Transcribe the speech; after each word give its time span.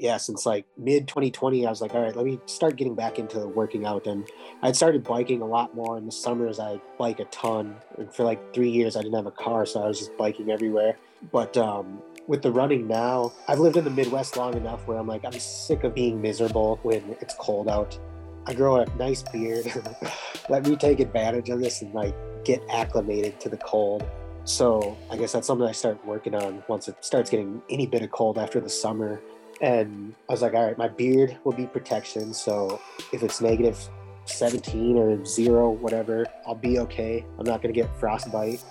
yeah, 0.00 0.16
since 0.16 0.46
like 0.46 0.64
mid 0.78 1.06
2020, 1.06 1.66
I 1.66 1.70
was 1.70 1.80
like, 1.80 1.94
all 1.94 2.02
right, 2.02 2.16
let 2.16 2.24
me 2.24 2.40
start 2.46 2.76
getting 2.76 2.94
back 2.94 3.18
into 3.18 3.46
working 3.46 3.84
out. 3.84 4.06
And 4.06 4.26
I'd 4.62 4.74
started 4.74 5.04
biking 5.04 5.42
a 5.42 5.46
lot 5.46 5.74
more 5.74 5.98
in 5.98 6.06
the 6.06 6.12
summers. 6.12 6.58
I 6.58 6.80
bike 6.98 7.20
a 7.20 7.26
ton. 7.26 7.76
And 7.98 8.12
for 8.12 8.24
like 8.24 8.54
three 8.54 8.70
years, 8.70 8.96
I 8.96 9.02
didn't 9.02 9.16
have 9.16 9.26
a 9.26 9.30
car, 9.30 9.66
so 9.66 9.82
I 9.82 9.88
was 9.88 9.98
just 9.98 10.16
biking 10.16 10.50
everywhere. 10.50 10.96
But 11.30 11.56
um, 11.58 12.00
with 12.26 12.42
the 12.42 12.50
running 12.50 12.88
now, 12.88 13.32
I've 13.46 13.58
lived 13.58 13.76
in 13.76 13.84
the 13.84 13.90
Midwest 13.90 14.36
long 14.36 14.56
enough 14.56 14.86
where 14.86 14.98
I'm 14.98 15.06
like, 15.06 15.24
I'm 15.24 15.38
sick 15.38 15.84
of 15.84 15.94
being 15.94 16.20
miserable 16.20 16.78
when 16.82 17.16
it's 17.20 17.34
cold 17.34 17.68
out. 17.68 17.98
I 18.46 18.54
grow 18.54 18.76
a 18.76 18.86
nice 18.96 19.22
beard. 19.22 19.70
Let 20.48 20.66
me 20.66 20.76
take 20.76 21.00
advantage 21.00 21.50
of 21.50 21.60
this 21.60 21.82
and 21.82 21.92
like 21.92 22.14
get 22.44 22.62
acclimated 22.70 23.38
to 23.40 23.50
the 23.50 23.58
cold. 23.58 24.08
So 24.44 24.96
I 25.10 25.18
guess 25.18 25.32
that's 25.32 25.46
something 25.46 25.66
I 25.66 25.72
start 25.72 26.04
working 26.06 26.34
on 26.34 26.62
once 26.68 26.88
it 26.88 26.96
starts 27.04 27.28
getting 27.28 27.60
any 27.68 27.86
bit 27.86 28.02
of 28.02 28.10
cold 28.10 28.38
after 28.38 28.60
the 28.60 28.70
summer. 28.70 29.20
And 29.60 30.14
I 30.28 30.32
was 30.32 30.42
like, 30.42 30.54
all 30.54 30.66
right, 30.66 30.78
my 30.78 30.88
beard 30.88 31.36
will 31.44 31.52
be 31.52 31.66
protection. 31.66 32.32
So 32.32 32.80
if 33.12 33.22
it's 33.22 33.40
negative 33.40 33.78
17 34.24 34.96
or 34.96 35.24
zero, 35.24 35.70
whatever, 35.70 36.26
I'll 36.46 36.54
be 36.54 36.78
okay. 36.78 37.24
I'm 37.38 37.44
not 37.44 37.62
going 37.62 37.74
to 37.74 37.80
get 37.80 37.90
frostbite. 37.98 38.62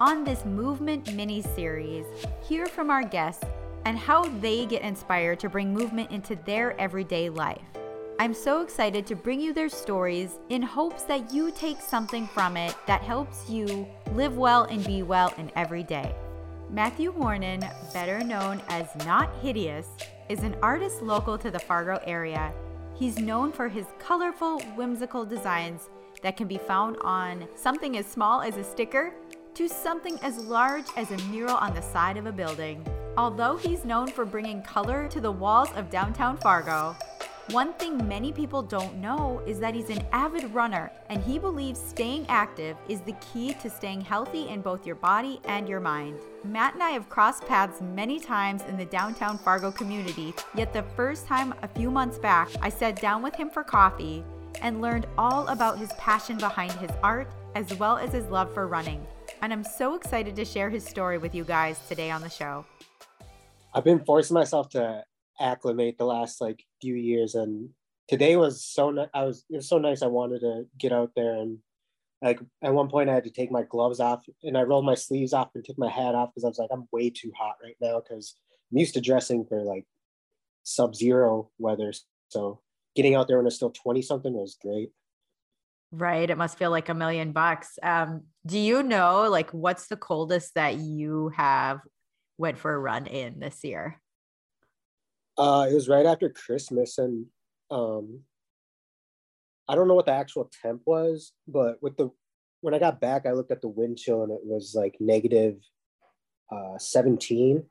On 0.00 0.24
this 0.24 0.44
movement 0.44 1.12
mini 1.14 1.42
series, 1.42 2.04
hear 2.42 2.66
from 2.66 2.90
our 2.90 3.02
guests 3.02 3.44
and 3.84 3.98
how 3.98 4.24
they 4.40 4.66
get 4.66 4.82
inspired 4.82 5.40
to 5.40 5.48
bring 5.48 5.72
movement 5.72 6.10
into 6.10 6.36
their 6.44 6.78
everyday 6.80 7.30
life. 7.30 7.62
I'm 8.18 8.34
so 8.34 8.62
excited 8.62 9.06
to 9.06 9.14
bring 9.14 9.40
you 9.40 9.52
their 9.52 9.68
stories 9.68 10.38
in 10.48 10.62
hopes 10.62 11.02
that 11.04 11.32
you 11.32 11.50
take 11.50 11.80
something 11.80 12.26
from 12.26 12.56
it 12.56 12.74
that 12.86 13.02
helps 13.02 13.48
you 13.48 13.86
live 14.12 14.36
well 14.36 14.64
and 14.64 14.84
be 14.86 15.02
well 15.02 15.34
in 15.38 15.50
every 15.54 15.82
day. 15.82 16.14
Matthew 16.70 17.12
Wuorinen, 17.12 17.62
better 17.92 18.18
known 18.24 18.60
as 18.68 18.88
Not 19.06 19.32
Hideuhs, 19.40 19.86
is 20.28 20.40
an 20.40 20.56
artist 20.62 21.00
local 21.00 21.38
to 21.38 21.50
the 21.50 21.60
Fargo 21.60 22.00
area. 22.04 22.52
He's 22.96 23.18
known 23.18 23.52
for 23.52 23.68
his 23.68 23.86
colorful, 24.00 24.60
whimsical 24.74 25.24
designs 25.24 25.88
that 26.22 26.36
can 26.36 26.48
be 26.48 26.58
found 26.58 26.96
on 27.02 27.46
something 27.54 27.96
as 27.96 28.06
small 28.06 28.42
as 28.42 28.56
a 28.56 28.64
sticker 28.64 29.12
to 29.54 29.68
something 29.68 30.18
as 30.22 30.38
large 30.38 30.86
as 30.96 31.12
a 31.12 31.18
mural 31.28 31.56
on 31.56 31.72
the 31.72 31.82
side 31.82 32.16
of 32.16 32.26
a 32.26 32.32
building. 32.32 32.84
Although 33.16 33.56
he's 33.56 33.84
known 33.84 34.08
for 34.08 34.24
bringing 34.24 34.60
color 34.62 35.06
to 35.08 35.20
the 35.20 35.32
walls 35.32 35.70
of 35.76 35.88
downtown 35.88 36.36
Fargo, 36.36 36.96
one 37.52 37.74
thing 37.74 38.08
many 38.08 38.32
people 38.32 38.60
don't 38.60 38.96
know 38.96 39.40
is 39.46 39.60
that 39.60 39.72
he's 39.72 39.90
an 39.90 40.04
avid 40.10 40.52
runner, 40.52 40.90
and 41.10 41.22
he 41.22 41.38
believes 41.38 41.80
staying 41.80 42.26
active 42.28 42.76
is 42.88 43.00
the 43.02 43.14
key 43.32 43.54
to 43.62 43.70
staying 43.70 44.00
healthy 44.00 44.48
in 44.48 44.60
both 44.60 44.84
your 44.84 44.96
body 44.96 45.40
and 45.44 45.68
your 45.68 45.78
mind. 45.78 46.18
Matt 46.42 46.74
and 46.74 46.82
I 46.82 46.90
have 46.90 47.08
crossed 47.08 47.46
paths 47.46 47.80
many 47.80 48.18
times 48.18 48.62
in 48.68 48.76
the 48.76 48.84
downtown 48.84 49.38
Fargo 49.38 49.70
community, 49.70 50.34
yet 50.56 50.72
the 50.72 50.82
first 50.96 51.26
time 51.26 51.54
a 51.62 51.68
few 51.68 51.88
months 51.88 52.18
back, 52.18 52.48
I 52.62 52.68
sat 52.68 53.00
down 53.00 53.22
with 53.22 53.36
him 53.36 53.48
for 53.48 53.62
coffee 53.62 54.24
and 54.60 54.80
learned 54.80 55.06
all 55.16 55.46
about 55.46 55.78
his 55.78 55.92
passion 55.92 56.38
behind 56.38 56.72
his 56.72 56.90
art 57.02 57.30
as 57.54 57.72
well 57.78 57.96
as 57.96 58.12
his 58.12 58.26
love 58.26 58.52
for 58.52 58.66
running. 58.66 59.06
And 59.40 59.52
I'm 59.52 59.64
so 59.64 59.94
excited 59.94 60.34
to 60.34 60.44
share 60.44 60.68
his 60.68 60.84
story 60.84 61.18
with 61.18 61.34
you 61.34 61.44
guys 61.44 61.78
today 61.88 62.10
on 62.10 62.22
the 62.22 62.30
show. 62.30 62.64
I've 63.72 63.84
been 63.84 64.04
forcing 64.04 64.34
myself 64.34 64.68
to 64.70 65.04
acclimate 65.40 65.98
the 65.98 66.04
last 66.04 66.40
like 66.40 66.64
few 66.80 66.94
years 66.94 67.34
and 67.34 67.70
today 68.08 68.36
was 68.36 68.64
so 68.64 68.90
ni- 68.90 69.06
I 69.12 69.24
was 69.24 69.44
it 69.50 69.56
was 69.56 69.68
so 69.68 69.78
nice 69.78 70.02
I 70.02 70.06
wanted 70.06 70.40
to 70.40 70.64
get 70.78 70.92
out 70.92 71.12
there 71.16 71.34
and 71.34 71.58
like 72.22 72.40
at 72.62 72.72
one 72.72 72.88
point 72.88 73.10
I 73.10 73.14
had 73.14 73.24
to 73.24 73.30
take 73.30 73.50
my 73.50 73.62
gloves 73.62 74.00
off 74.00 74.24
and 74.42 74.56
I 74.56 74.62
rolled 74.62 74.86
my 74.86 74.94
sleeves 74.94 75.32
off 75.32 75.50
and 75.54 75.64
took 75.64 75.78
my 75.78 75.90
hat 75.90 76.14
off 76.14 76.30
because 76.30 76.44
I 76.44 76.48
was 76.48 76.58
like 76.58 76.70
I'm 76.72 76.88
way 76.92 77.10
too 77.10 77.32
hot 77.36 77.56
right 77.62 77.76
now 77.80 78.00
because 78.00 78.34
I'm 78.72 78.78
used 78.78 78.94
to 78.94 79.00
dressing 79.00 79.44
for 79.44 79.62
like 79.62 79.84
sub-zero 80.62 81.50
weather 81.58 81.92
so 82.28 82.60
getting 82.94 83.14
out 83.14 83.28
there 83.28 83.36
when 83.36 83.46
it's 83.46 83.56
still 83.56 83.70
20 83.70 84.02
something 84.02 84.32
was 84.32 84.56
great 84.60 84.90
Right. 85.92 86.28
It 86.28 86.36
must 86.36 86.58
feel 86.58 86.70
like 86.70 86.88
a 86.88 86.94
million 86.94 87.32
bucks. 87.32 87.78
Um, 87.82 88.24
do 88.44 88.58
you 88.58 88.82
know 88.82 89.28
like 89.30 89.50
what's 89.50 89.86
the 89.86 89.96
coldest 89.96 90.54
that 90.54 90.74
you 90.76 91.30
have 91.36 91.80
went 92.38 92.58
for 92.58 92.74
a 92.74 92.78
run 92.78 93.06
in 93.06 93.38
this 93.38 93.62
year? 93.64 94.00
Uh, 95.38 95.66
it 95.70 95.74
was 95.74 95.88
right 95.88 96.06
after 96.06 96.30
Christmas, 96.30 96.98
and 96.98 97.26
um, 97.70 98.20
I 99.68 99.74
don't 99.74 99.88
know 99.88 99.94
what 99.94 100.06
the 100.06 100.12
actual 100.12 100.50
temp 100.62 100.82
was, 100.86 101.32
but 101.46 101.82
with 101.82 101.96
the 101.96 102.10
when 102.62 102.74
I 102.74 102.78
got 102.78 103.00
back, 103.00 103.26
I 103.26 103.32
looked 103.32 103.50
at 103.50 103.60
the 103.60 103.68
wind 103.68 103.98
chill, 103.98 104.22
and 104.22 104.32
it 104.32 104.40
was 104.42 104.74
like 104.74 104.96
negative 104.98 105.56
uh, 106.50 106.78
seventeen. 106.78 107.64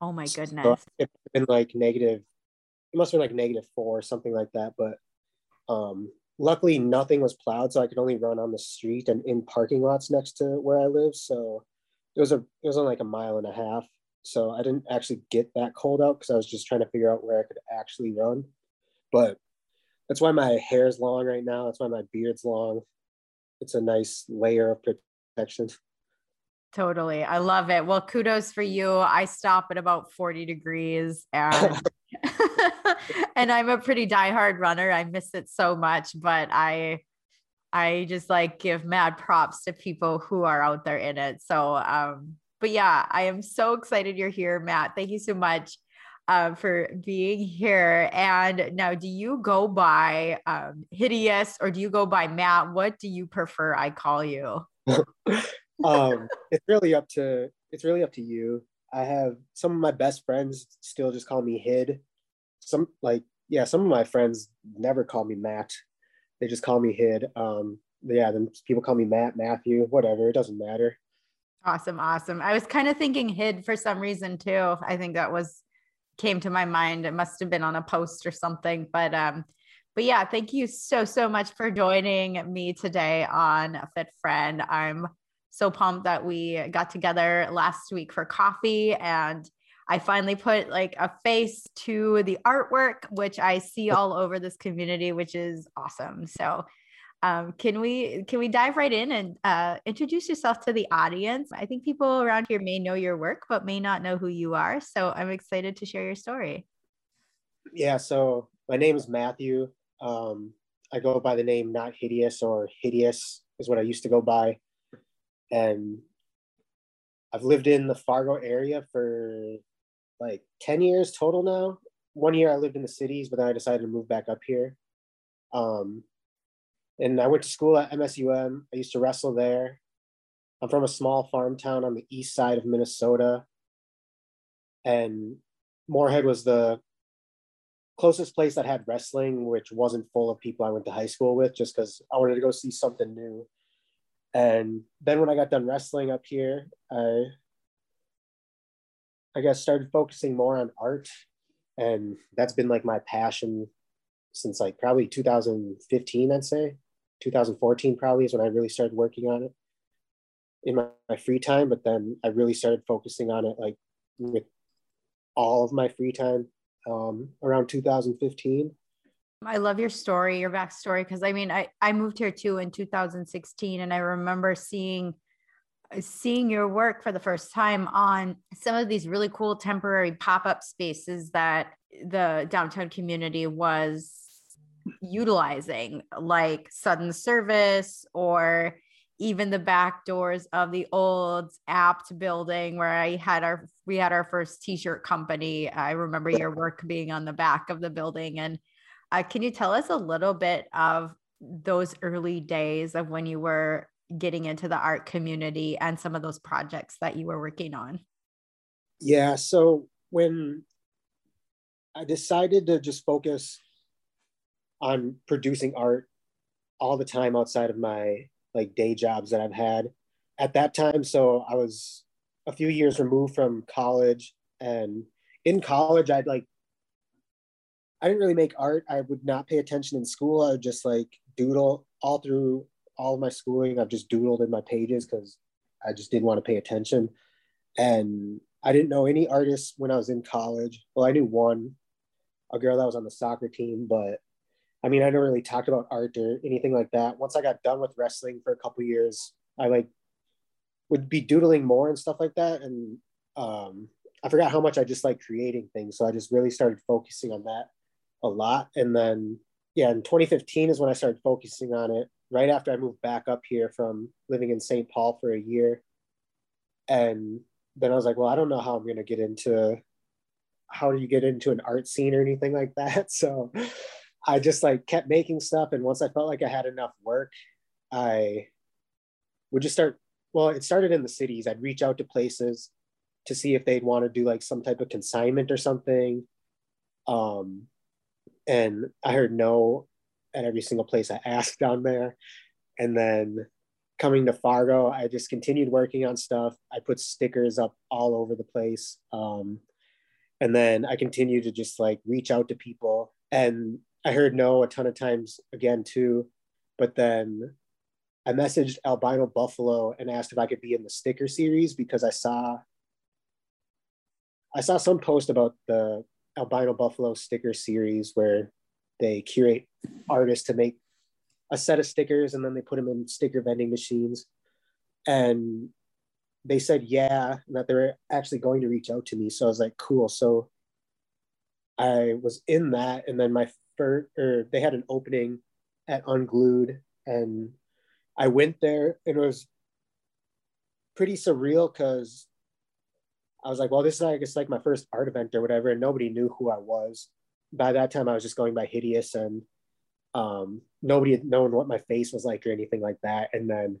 Oh 0.00 0.12
my 0.12 0.26
goodness! 0.26 0.64
So 0.64 0.78
it 0.98 1.10
been 1.32 1.46
like 1.48 1.74
negative. 1.74 2.22
It 2.92 2.96
must 2.96 3.12
have 3.12 3.18
been 3.18 3.28
like 3.28 3.34
negative 3.34 3.68
four 3.74 3.98
or 3.98 4.02
something 4.02 4.32
like 4.32 4.52
that. 4.54 4.74
But 4.78 4.98
um, 5.68 6.12
luckily, 6.38 6.78
nothing 6.78 7.20
was 7.20 7.34
plowed, 7.34 7.72
so 7.72 7.82
I 7.82 7.88
could 7.88 7.98
only 7.98 8.16
run 8.16 8.38
on 8.38 8.52
the 8.52 8.58
street 8.58 9.08
and 9.08 9.24
in 9.24 9.42
parking 9.42 9.82
lots 9.82 10.10
next 10.10 10.36
to 10.38 10.44
where 10.44 10.78
I 10.78 10.86
live. 10.86 11.16
So 11.16 11.64
it 12.14 12.20
was 12.20 12.30
a 12.30 12.36
it 12.36 12.68
was 12.68 12.78
only 12.78 12.90
like 12.90 13.00
a 13.00 13.04
mile 13.04 13.38
and 13.38 13.46
a 13.46 13.52
half 13.52 13.84
so 14.26 14.50
I 14.50 14.58
didn't 14.58 14.82
actually 14.90 15.20
get 15.30 15.52
that 15.54 15.76
cold 15.76 16.02
out 16.02 16.18
because 16.18 16.30
I 16.30 16.36
was 16.36 16.50
just 16.50 16.66
trying 16.66 16.80
to 16.80 16.88
figure 16.88 17.12
out 17.12 17.22
where 17.22 17.38
I 17.38 17.44
could 17.44 17.58
actually 17.72 18.12
run. 18.12 18.42
But 19.12 19.38
that's 20.08 20.20
why 20.20 20.32
my 20.32 20.58
hair 20.68 20.88
is 20.88 20.98
long 20.98 21.26
right 21.26 21.44
now. 21.44 21.66
That's 21.66 21.78
why 21.78 21.86
my 21.86 22.02
beard's 22.12 22.44
long. 22.44 22.80
It's 23.60 23.76
a 23.76 23.80
nice 23.80 24.24
layer 24.28 24.72
of 24.72 24.80
protection. 24.82 25.68
Totally. 26.74 27.22
I 27.22 27.38
love 27.38 27.70
it. 27.70 27.86
Well, 27.86 28.00
kudos 28.00 28.50
for 28.50 28.62
you. 28.62 28.98
I 28.98 29.26
stop 29.26 29.68
at 29.70 29.78
about 29.78 30.12
40 30.12 30.44
degrees 30.44 31.24
and 31.32 31.80
and 33.36 33.52
I'm 33.52 33.68
a 33.68 33.78
pretty 33.78 34.08
diehard 34.08 34.58
runner. 34.58 34.90
I 34.90 35.04
miss 35.04 35.34
it 35.34 35.48
so 35.48 35.76
much, 35.76 36.20
but 36.20 36.48
I 36.50 36.98
I 37.72 38.06
just 38.08 38.28
like 38.28 38.58
give 38.58 38.84
mad 38.84 39.18
props 39.18 39.64
to 39.64 39.72
people 39.72 40.18
who 40.18 40.42
are 40.42 40.62
out 40.62 40.84
there 40.84 40.98
in 40.98 41.16
it. 41.16 41.42
So 41.42 41.76
um 41.76 42.38
but 42.66 42.72
yeah, 42.72 43.06
I 43.08 43.22
am 43.26 43.42
so 43.42 43.74
excited 43.74 44.18
you're 44.18 44.28
here, 44.28 44.58
Matt. 44.58 44.96
Thank 44.96 45.10
you 45.10 45.20
so 45.20 45.34
much 45.34 45.78
uh, 46.26 46.56
for 46.56 46.90
being 47.04 47.38
here. 47.38 48.10
And 48.12 48.72
now, 48.74 48.92
do 48.92 49.06
you 49.06 49.38
go 49.40 49.68
by 49.68 50.40
um, 50.46 50.84
Hideuhs 50.92 51.58
or 51.60 51.70
do 51.70 51.78
you 51.78 51.90
go 51.90 52.06
by 52.06 52.26
Matt? 52.26 52.72
What 52.72 52.98
do 52.98 53.06
you 53.06 53.28
prefer 53.28 53.76
I 53.76 53.90
call 53.90 54.24
you? 54.24 54.66
um, 55.84 56.26
it's 56.50 56.64
really 56.66 56.92
up 56.92 57.06
to 57.10 57.50
it's 57.70 57.84
really 57.84 58.02
up 58.02 58.12
to 58.14 58.20
you. 58.20 58.64
I 58.92 59.04
have 59.04 59.36
some 59.54 59.70
of 59.70 59.78
my 59.78 59.92
best 59.92 60.26
friends 60.26 60.66
still 60.80 61.12
just 61.12 61.28
call 61.28 61.42
me 61.42 61.58
Hid. 61.58 62.00
Some 62.58 62.88
like 63.00 63.22
yeah, 63.48 63.62
some 63.62 63.82
of 63.82 63.86
my 63.86 64.02
friends 64.02 64.48
never 64.76 65.04
call 65.04 65.24
me 65.24 65.36
Matt. 65.36 65.72
They 66.40 66.48
just 66.48 66.64
call 66.64 66.80
me 66.80 66.92
Hid. 66.92 67.26
Um, 67.36 67.78
yeah, 68.02 68.32
then 68.32 68.50
people 68.66 68.82
call 68.82 68.96
me 68.96 69.04
Matt, 69.04 69.36
Matthew, 69.36 69.84
whatever. 69.84 70.28
It 70.28 70.34
doesn't 70.34 70.58
matter. 70.58 70.98
Awesome, 71.64 71.98
awesome. 71.98 72.40
I 72.40 72.52
was 72.52 72.64
kind 72.66 72.86
of 72.88 72.96
thinking 72.96 73.28
hid 73.28 73.64
for 73.64 73.76
some 73.76 73.98
reason 73.98 74.38
too. 74.38 74.76
I 74.86 74.96
think 74.96 75.14
that 75.14 75.32
was 75.32 75.62
came 76.18 76.40
to 76.40 76.50
my 76.50 76.64
mind. 76.64 77.04
It 77.04 77.12
must 77.12 77.40
have 77.40 77.50
been 77.50 77.64
on 77.64 77.76
a 77.76 77.82
post 77.82 78.26
or 78.26 78.30
something, 78.30 78.86
but 78.92 79.14
um 79.14 79.44
but 79.94 80.04
yeah, 80.04 80.24
thank 80.24 80.52
you 80.52 80.66
so 80.66 81.04
so 81.04 81.28
much 81.28 81.50
for 81.52 81.70
joining 81.70 82.52
me 82.52 82.72
today 82.72 83.24
on 83.24 83.80
Fit 83.94 84.08
Friend. 84.20 84.62
I'm 84.62 85.06
so 85.50 85.70
pumped 85.70 86.04
that 86.04 86.24
we 86.24 86.68
got 86.70 86.90
together 86.90 87.48
last 87.50 87.90
week 87.90 88.12
for 88.12 88.24
coffee 88.24 88.94
and 88.94 89.48
I 89.88 89.98
finally 89.98 90.34
put 90.34 90.68
like 90.68 90.94
a 90.98 91.10
face 91.24 91.66
to 91.76 92.22
the 92.24 92.38
artwork, 92.44 93.04
which 93.10 93.38
I 93.38 93.58
see 93.58 93.90
all 93.90 94.12
over 94.12 94.38
this 94.38 94.56
community, 94.56 95.12
which 95.12 95.34
is 95.34 95.66
awesome. 95.76 96.26
So 96.26 96.64
um, 97.22 97.52
can 97.58 97.80
we 97.80 98.24
can 98.24 98.38
we 98.38 98.48
dive 98.48 98.76
right 98.76 98.92
in 98.92 99.12
and 99.12 99.36
uh, 99.42 99.78
introduce 99.86 100.28
yourself 100.28 100.60
to 100.66 100.72
the 100.72 100.86
audience? 100.90 101.50
I 101.52 101.66
think 101.66 101.84
people 101.84 102.22
around 102.22 102.46
here 102.48 102.60
may 102.60 102.78
know 102.78 102.94
your 102.94 103.16
work, 103.16 103.42
but 103.48 103.64
may 103.64 103.80
not 103.80 104.02
know 104.02 104.16
who 104.16 104.28
you 104.28 104.54
are. 104.54 104.80
So 104.80 105.12
I'm 105.16 105.30
excited 105.30 105.76
to 105.76 105.86
share 105.86 106.04
your 106.04 106.14
story. 106.14 106.66
Yeah. 107.72 107.96
So 107.96 108.48
my 108.68 108.76
name 108.76 108.96
is 108.96 109.08
Matthew. 109.08 109.68
Um, 110.00 110.52
I 110.92 111.00
go 111.00 111.18
by 111.18 111.36
the 111.36 111.42
name 111.42 111.72
Not 111.72 111.94
Hideuhs 112.00 112.42
or 112.42 112.68
Hideuhs 112.84 113.40
is 113.58 113.68
what 113.68 113.78
I 113.78 113.82
used 113.82 114.02
to 114.02 114.08
go 114.08 114.20
by, 114.20 114.58
and 115.50 115.98
I've 117.32 117.42
lived 117.42 117.66
in 117.66 117.86
the 117.86 117.94
Fargo 117.94 118.34
area 118.34 118.84
for 118.92 119.56
like 120.20 120.42
10 120.60 120.82
years 120.82 121.12
total 121.12 121.42
now. 121.42 121.78
One 122.14 122.34
year 122.34 122.50
I 122.50 122.56
lived 122.56 122.76
in 122.76 122.82
the 122.82 122.88
cities, 122.88 123.28
but 123.28 123.38
then 123.38 123.48
I 123.48 123.52
decided 123.52 123.82
to 123.82 123.88
move 123.88 124.08
back 124.08 124.28
up 124.28 124.38
here. 124.46 124.76
Um, 125.52 126.04
and 126.98 127.20
I 127.20 127.26
went 127.26 127.42
to 127.42 127.48
school 127.48 127.78
at 127.78 127.92
MSUM. 127.92 128.62
I 128.72 128.76
used 128.76 128.92
to 128.92 129.00
wrestle 129.00 129.34
there. 129.34 129.80
I'm 130.62 130.68
from 130.68 130.84
a 130.84 130.88
small 130.88 131.24
farm 131.24 131.56
town 131.56 131.84
on 131.84 131.94
the 131.94 132.06
east 132.10 132.34
side 132.34 132.58
of 132.58 132.64
Minnesota. 132.64 133.44
And 134.84 135.36
Moorhead 135.88 136.24
was 136.24 136.44
the 136.44 136.80
closest 137.98 138.34
place 138.34 138.54
that 138.54 138.66
had 138.66 138.84
wrestling, 138.86 139.46
which 139.46 139.72
wasn't 139.72 140.10
full 140.12 140.30
of 140.30 140.40
people 140.40 140.64
I 140.64 140.70
went 140.70 140.86
to 140.86 140.92
high 140.92 141.06
school 141.06 141.36
with, 141.36 141.54
just 141.54 141.76
because 141.76 142.00
I 142.12 142.16
wanted 142.16 142.36
to 142.36 142.40
go 142.40 142.50
see 142.50 142.70
something 142.70 143.14
new. 143.14 143.46
And 144.32 144.82
then 145.00 145.20
when 145.20 145.28
I 145.28 145.34
got 145.34 145.50
done 145.50 145.66
wrestling 145.66 146.10
up 146.10 146.22
here, 146.24 146.68
I 146.90 147.24
I 149.36 149.42
guess, 149.42 149.60
started 149.60 149.90
focusing 149.92 150.34
more 150.34 150.56
on 150.56 150.70
art. 150.80 151.10
And 151.76 152.16
that's 152.36 152.54
been 152.54 152.68
like 152.68 152.86
my 152.86 153.00
passion 153.00 153.68
since 154.32 154.60
like 154.60 154.78
probably 154.78 155.06
2015, 155.06 156.32
I'd 156.32 156.44
say. 156.44 156.76
2014 157.22 157.96
probably 157.96 158.24
is 158.24 158.32
when 158.32 158.42
I 158.42 158.48
really 158.48 158.68
started 158.68 158.94
working 158.94 159.28
on 159.28 159.44
it 159.44 159.52
in 160.64 160.74
my, 160.74 160.86
my 161.08 161.16
free 161.16 161.38
time. 161.38 161.68
But 161.68 161.84
then 161.84 162.16
I 162.24 162.28
really 162.28 162.54
started 162.54 162.82
focusing 162.86 163.30
on 163.30 163.44
it 163.44 163.56
like 163.58 163.76
with 164.18 164.44
all 165.34 165.64
of 165.64 165.72
my 165.72 165.88
free 165.88 166.12
time 166.12 166.48
um, 166.88 167.30
around 167.42 167.68
2015. 167.68 168.74
I 169.44 169.58
love 169.58 169.78
your 169.78 169.90
story, 169.90 170.40
your 170.40 170.50
backstory, 170.50 171.04
because 171.04 171.22
I 171.22 171.32
mean, 171.32 171.50
I, 171.50 171.68
I 171.80 171.92
moved 171.92 172.18
here 172.18 172.30
too 172.30 172.58
in 172.58 172.70
2016, 172.70 173.80
and 173.80 173.92
I 173.92 173.98
remember 173.98 174.54
seeing 174.54 175.14
seeing 176.00 176.50
your 176.50 176.66
work 176.66 177.02
for 177.02 177.12
the 177.12 177.20
first 177.20 177.52
time 177.52 177.86
on 177.88 178.36
some 178.54 178.74
of 178.74 178.88
these 178.88 179.06
really 179.06 179.28
cool 179.28 179.54
temporary 179.54 180.12
pop-up 180.12 180.62
spaces 180.62 181.30
that 181.30 181.68
the 182.04 182.46
downtown 182.50 182.88
community 182.88 183.46
was 183.46 184.25
utilizing, 185.02 186.02
like 186.18 186.68
sudden 186.70 187.12
service 187.12 188.06
or 188.14 188.76
even 189.18 189.50
the 189.50 189.58
back 189.58 190.04
doors 190.04 190.46
of 190.52 190.70
the 190.72 190.86
old 190.92 191.50
apt 191.66 192.18
building 192.18 192.76
where 192.76 192.92
i 192.92 193.16
had 193.16 193.42
our 193.42 193.66
we 193.86 193.96
had 193.96 194.12
our 194.12 194.24
first 194.24 194.62
t-shirt 194.62 195.04
company. 195.04 195.70
I 195.70 195.92
remember 195.92 196.28
your 196.28 196.54
work 196.54 196.82
being 196.86 197.12
on 197.12 197.24
the 197.24 197.32
back 197.32 197.70
of 197.70 197.80
the 197.80 197.90
building. 197.90 198.40
And 198.40 198.58
uh, 199.12 199.22
can 199.22 199.42
you 199.42 199.52
tell 199.52 199.72
us 199.72 199.88
a 199.88 199.96
little 199.96 200.34
bit 200.34 200.66
of 200.74 201.12
those 201.40 201.94
early 202.02 202.40
days 202.40 202.94
of 202.94 203.08
when 203.08 203.26
you 203.26 203.38
were 203.38 203.88
getting 204.18 204.44
into 204.44 204.68
the 204.68 204.76
art 204.76 205.06
community 205.06 205.78
and 205.78 205.98
some 205.98 206.14
of 206.14 206.22
those 206.22 206.38
projects 206.40 206.96
that 207.00 207.16
you 207.16 207.26
were 207.26 207.38
working 207.38 207.74
on? 207.74 208.00
Yeah 209.00 209.36
so 209.36 209.88
when 210.10 210.62
i 211.94 212.04
decided 212.04 212.66
to 212.66 212.80
just 212.80 213.04
focus 213.04 213.60
on 214.80 215.16
producing 215.26 215.72
art 215.76 216.08
all 216.78 216.96
the 216.96 217.04
time 217.04 217.36
outside 217.36 217.70
of 217.70 217.78
my 217.78 218.28
like 218.54 218.74
day 218.74 218.94
jobs 218.94 219.30
that 219.30 219.40
I've 219.40 219.52
had 219.52 219.90
at 220.38 220.54
that 220.54 220.74
time. 220.74 221.04
So 221.04 221.44
I 221.48 221.54
was 221.54 222.04
a 222.46 222.52
few 222.52 222.68
years 222.68 223.00
removed 223.00 223.34
from 223.34 223.64
college 223.72 224.34
and 224.60 225.04
in 225.44 225.60
college 225.60 226.10
I'd 226.10 226.26
like 226.26 226.46
I 228.02 228.08
didn't 228.08 228.20
really 228.20 228.34
make 228.34 228.52
art. 228.58 228.84
I 228.88 229.00
would 229.00 229.24
not 229.24 229.46
pay 229.46 229.56
attention 229.58 229.96
in 229.96 230.04
school. 230.04 230.42
I 230.42 230.52
would 230.52 230.62
just 230.62 230.84
like 230.84 231.08
doodle 231.36 231.86
all 232.02 232.18
through 232.18 232.66
all 232.98 233.14
of 233.14 233.20
my 233.20 233.30
schooling. 233.30 233.78
I've 233.78 233.88
just 233.88 234.10
doodled 234.10 234.42
in 234.42 234.50
my 234.50 234.60
pages 234.68 235.06
because 235.06 235.38
I 235.86 235.92
just 235.92 236.10
didn't 236.10 236.26
want 236.26 236.38
to 236.38 236.48
pay 236.48 236.56
attention. 236.56 237.08
And 237.78 238.40
I 238.62 238.72
didn't 238.72 238.88
know 238.90 239.06
any 239.06 239.28
artists 239.28 239.74
when 239.76 239.90
I 239.90 239.96
was 239.96 240.10
in 240.10 240.22
college. 240.22 240.84
Well, 240.94 241.06
I 241.06 241.12
knew 241.12 241.24
one, 241.24 241.72
a 242.52 242.58
girl 242.58 242.76
that 242.76 242.86
was 242.86 242.96
on 242.96 243.04
the 243.04 243.10
soccer 243.10 243.48
team, 243.48 243.86
but 243.88 244.20
I 244.86 244.88
mean, 244.88 245.02
I 245.02 245.10
never 245.10 245.24
really 245.24 245.42
talked 245.42 245.66
about 245.66 245.88
art 245.90 246.16
or 246.16 246.38
anything 246.44 246.72
like 246.72 246.92
that. 246.92 247.18
Once 247.18 247.34
I 247.34 247.42
got 247.42 247.60
done 247.64 247.80
with 247.80 247.96
wrestling 247.98 248.40
for 248.44 248.52
a 248.52 248.56
couple 248.56 248.84
years, 248.84 249.34
I 249.58 249.66
like 249.66 249.88
would 250.90 251.08
be 251.08 251.20
doodling 251.20 251.64
more 251.64 251.88
and 251.88 251.98
stuff 251.98 252.18
like 252.20 252.36
that. 252.36 252.62
And 252.62 252.98
um, 253.36 253.88
I 254.22 254.28
forgot 254.28 254.52
how 254.52 254.60
much 254.60 254.78
I 254.78 254.84
just 254.84 255.02
like 255.02 255.18
creating 255.18 255.70
things. 255.72 255.98
So 255.98 256.06
I 256.06 256.12
just 256.12 256.30
really 256.30 256.50
started 256.50 256.78
focusing 256.86 257.32
on 257.32 257.42
that 257.42 257.64
a 258.22 258.28
lot. 258.28 258.68
And 258.76 258.94
then, 258.94 259.40
yeah, 259.74 259.90
in 259.90 260.04
2015 260.04 260.70
is 260.70 260.78
when 260.78 260.88
I 260.88 260.92
started 260.92 261.20
focusing 261.20 261.74
on 261.74 261.90
it 261.90 262.06
right 262.30 262.48
after 262.48 262.70
I 262.70 262.76
moved 262.76 263.02
back 263.02 263.24
up 263.26 263.42
here 263.48 263.72
from 263.74 264.10
living 264.28 264.50
in 264.50 264.60
St. 264.60 264.88
Paul 264.88 265.18
for 265.20 265.34
a 265.34 265.40
year. 265.40 265.82
And 266.86 267.40
then 267.74 267.90
I 267.90 267.96
was 267.96 268.04
like, 268.04 268.16
well, 268.16 268.28
I 268.28 268.36
don't 268.36 268.48
know 268.48 268.60
how 268.60 268.76
I'm 268.76 268.84
going 268.84 268.98
to 268.98 269.02
get 269.02 269.18
into 269.18 269.78
how 270.68 270.92
do 270.92 270.98
you 270.98 271.08
get 271.08 271.24
into 271.24 271.50
an 271.50 271.60
art 271.64 271.88
scene 271.88 272.14
or 272.14 272.20
anything 272.20 272.52
like 272.52 272.74
that. 272.76 273.10
So 273.10 273.50
I 274.26 274.40
just 274.40 274.62
like 274.62 274.86
kept 274.86 275.08
making 275.08 275.40
stuff. 275.40 275.70
And 275.72 275.84
once 275.84 276.02
I 276.02 276.08
felt 276.08 276.28
like 276.28 276.42
I 276.42 276.48
had 276.48 276.66
enough 276.66 276.92
work, 277.02 277.32
I 277.92 278.48
would 279.50 279.62
just 279.62 279.74
start. 279.74 279.98
Well, 280.32 280.48
it 280.48 280.64
started 280.64 280.92
in 280.92 281.02
the 281.02 281.08
cities. 281.08 281.46
I'd 281.46 281.62
reach 281.62 281.82
out 281.82 281.98
to 281.98 282.04
places 282.04 282.70
to 283.26 283.34
see 283.34 283.54
if 283.54 283.64
they'd 283.64 283.82
want 283.82 284.04
to 284.04 284.08
do 284.08 284.24
like 284.24 284.42
some 284.42 284.62
type 284.62 284.80
of 284.80 284.88
consignment 284.88 285.50
or 285.50 285.56
something. 285.56 286.24
Um, 287.06 287.62
and 288.46 288.86
I 289.04 289.12
heard 289.12 289.32
no 289.32 289.86
at 290.34 290.44
every 290.44 290.60
single 290.60 290.84
place 290.84 291.10
I 291.10 291.20
asked 291.24 291.58
down 291.58 291.82
there. 291.82 292.16
And 292.78 292.96
then 292.96 293.46
coming 293.98 294.26
to 294.26 294.32
Fargo, 294.32 294.90
I 294.90 295.08
just 295.08 295.30
continued 295.30 295.70
working 295.70 296.04
on 296.04 296.16
stuff. 296.16 296.54
I 296.72 296.78
put 296.80 297.00
stickers 297.00 297.58
up 297.58 297.74
all 297.90 298.14
over 298.14 298.34
the 298.34 298.44
place. 298.44 298.98
Um, 299.12 299.60
and 300.40 300.54
then 300.54 300.84
I 300.84 300.96
continued 300.96 301.44
to 301.44 301.52
just 301.52 301.80
like 301.80 302.00
reach 302.06 302.30
out 302.30 302.48
to 302.48 302.54
people. 302.54 303.14
And 303.32 303.78
I 304.06 304.12
heard 304.12 304.36
no 304.36 304.62
a 304.62 304.68
ton 304.68 304.86
of 304.86 304.94
times 304.94 305.40
again 305.52 305.82
too, 305.82 306.28
but 306.78 306.94
then 306.94 307.56
I 308.24 308.32
messaged 308.32 308.78
Albino 308.86 309.26
Buffalo 309.26 309.96
and 309.98 310.08
asked 310.08 310.30
if 310.30 310.38
I 310.38 310.46
could 310.46 310.60
be 310.60 310.74
in 310.74 310.84
the 310.84 310.90
sticker 310.90 311.26
series 311.26 311.74
because 311.74 312.04
I 312.04 312.10
saw 312.10 312.58
I 314.54 314.60
saw 314.60 314.76
some 314.76 315.00
post 315.00 315.28
about 315.28 315.56
the 315.66 316.04
Albino 316.38 316.72
Buffalo 316.72 317.14
sticker 317.14 317.52
series 317.52 318.12
where 318.14 318.52
they 319.00 319.22
curate 319.22 319.66
artists 320.08 320.46
to 320.46 320.54
make 320.54 320.76
a 321.52 321.58
set 321.58 321.80
of 321.80 321.86
stickers 321.86 322.32
and 322.32 322.44
then 322.44 322.54
they 322.54 322.60
put 322.60 322.76
them 322.76 322.88
in 322.88 323.08
sticker 323.08 323.42
vending 323.42 323.70
machines. 323.70 324.26
And 325.08 325.70
they 326.44 326.60
said 326.60 326.84
yeah, 326.84 327.38
that 327.48 327.66
they 327.66 327.74
were 327.74 327.94
actually 328.12 328.38
going 328.38 328.60
to 328.60 328.68
reach 328.68 328.88
out 328.88 329.04
to 329.06 329.16
me. 329.16 329.30
So 329.30 329.46
I 329.46 329.48
was 329.48 329.58
like, 329.58 329.76
cool. 329.78 330.08
So 330.08 330.48
I 331.76 332.14
was 332.22 332.40
in 332.46 332.70
that, 332.70 333.04
and 333.08 333.18
then 333.18 333.32
my 333.32 333.48
or 333.78 334.08
they 334.16 334.60
had 334.60 334.74
an 334.74 334.84
opening 334.88 335.40
at 335.88 336.04
Unglued, 336.06 336.80
and 337.06 337.50
I 338.18 338.28
went 338.28 338.56
there, 338.60 338.98
and 339.06 339.16
it 339.16 339.20
was 339.20 339.46
pretty 340.96 341.14
surreal 341.14 341.72
because 341.72 342.26
I 343.44 343.48
was 343.48 343.58
like, 343.58 343.70
well, 343.70 343.82
this 343.82 343.96
is 343.96 344.02
I 344.02 344.16
guess 344.16 344.34
like 344.34 344.48
my 344.48 344.58
first 344.58 344.88
art 344.92 345.08
event 345.08 345.34
or 345.34 345.40
whatever, 345.40 345.70
and 345.70 345.80
nobody 345.80 346.08
knew 346.08 346.34
who 346.38 346.50
I 346.50 346.58
was. 346.58 347.08
By 347.52 347.72
that 347.72 347.90
time, 347.92 348.08
I 348.08 348.14
was 348.14 348.22
just 348.22 348.36
going 348.36 348.54
by 348.54 348.66
Hideuhs, 348.66 349.14
and 349.14 349.42
um, 350.14 350.62
nobody 350.82 351.12
had 351.12 351.24
known 351.24 351.52
what 351.52 351.68
my 351.68 351.78
face 351.78 352.12
was 352.12 352.24
like 352.24 352.46
or 352.46 352.50
anything 352.50 352.80
like 352.80 352.98
that. 353.02 353.30
And 353.32 353.48
then 353.48 353.80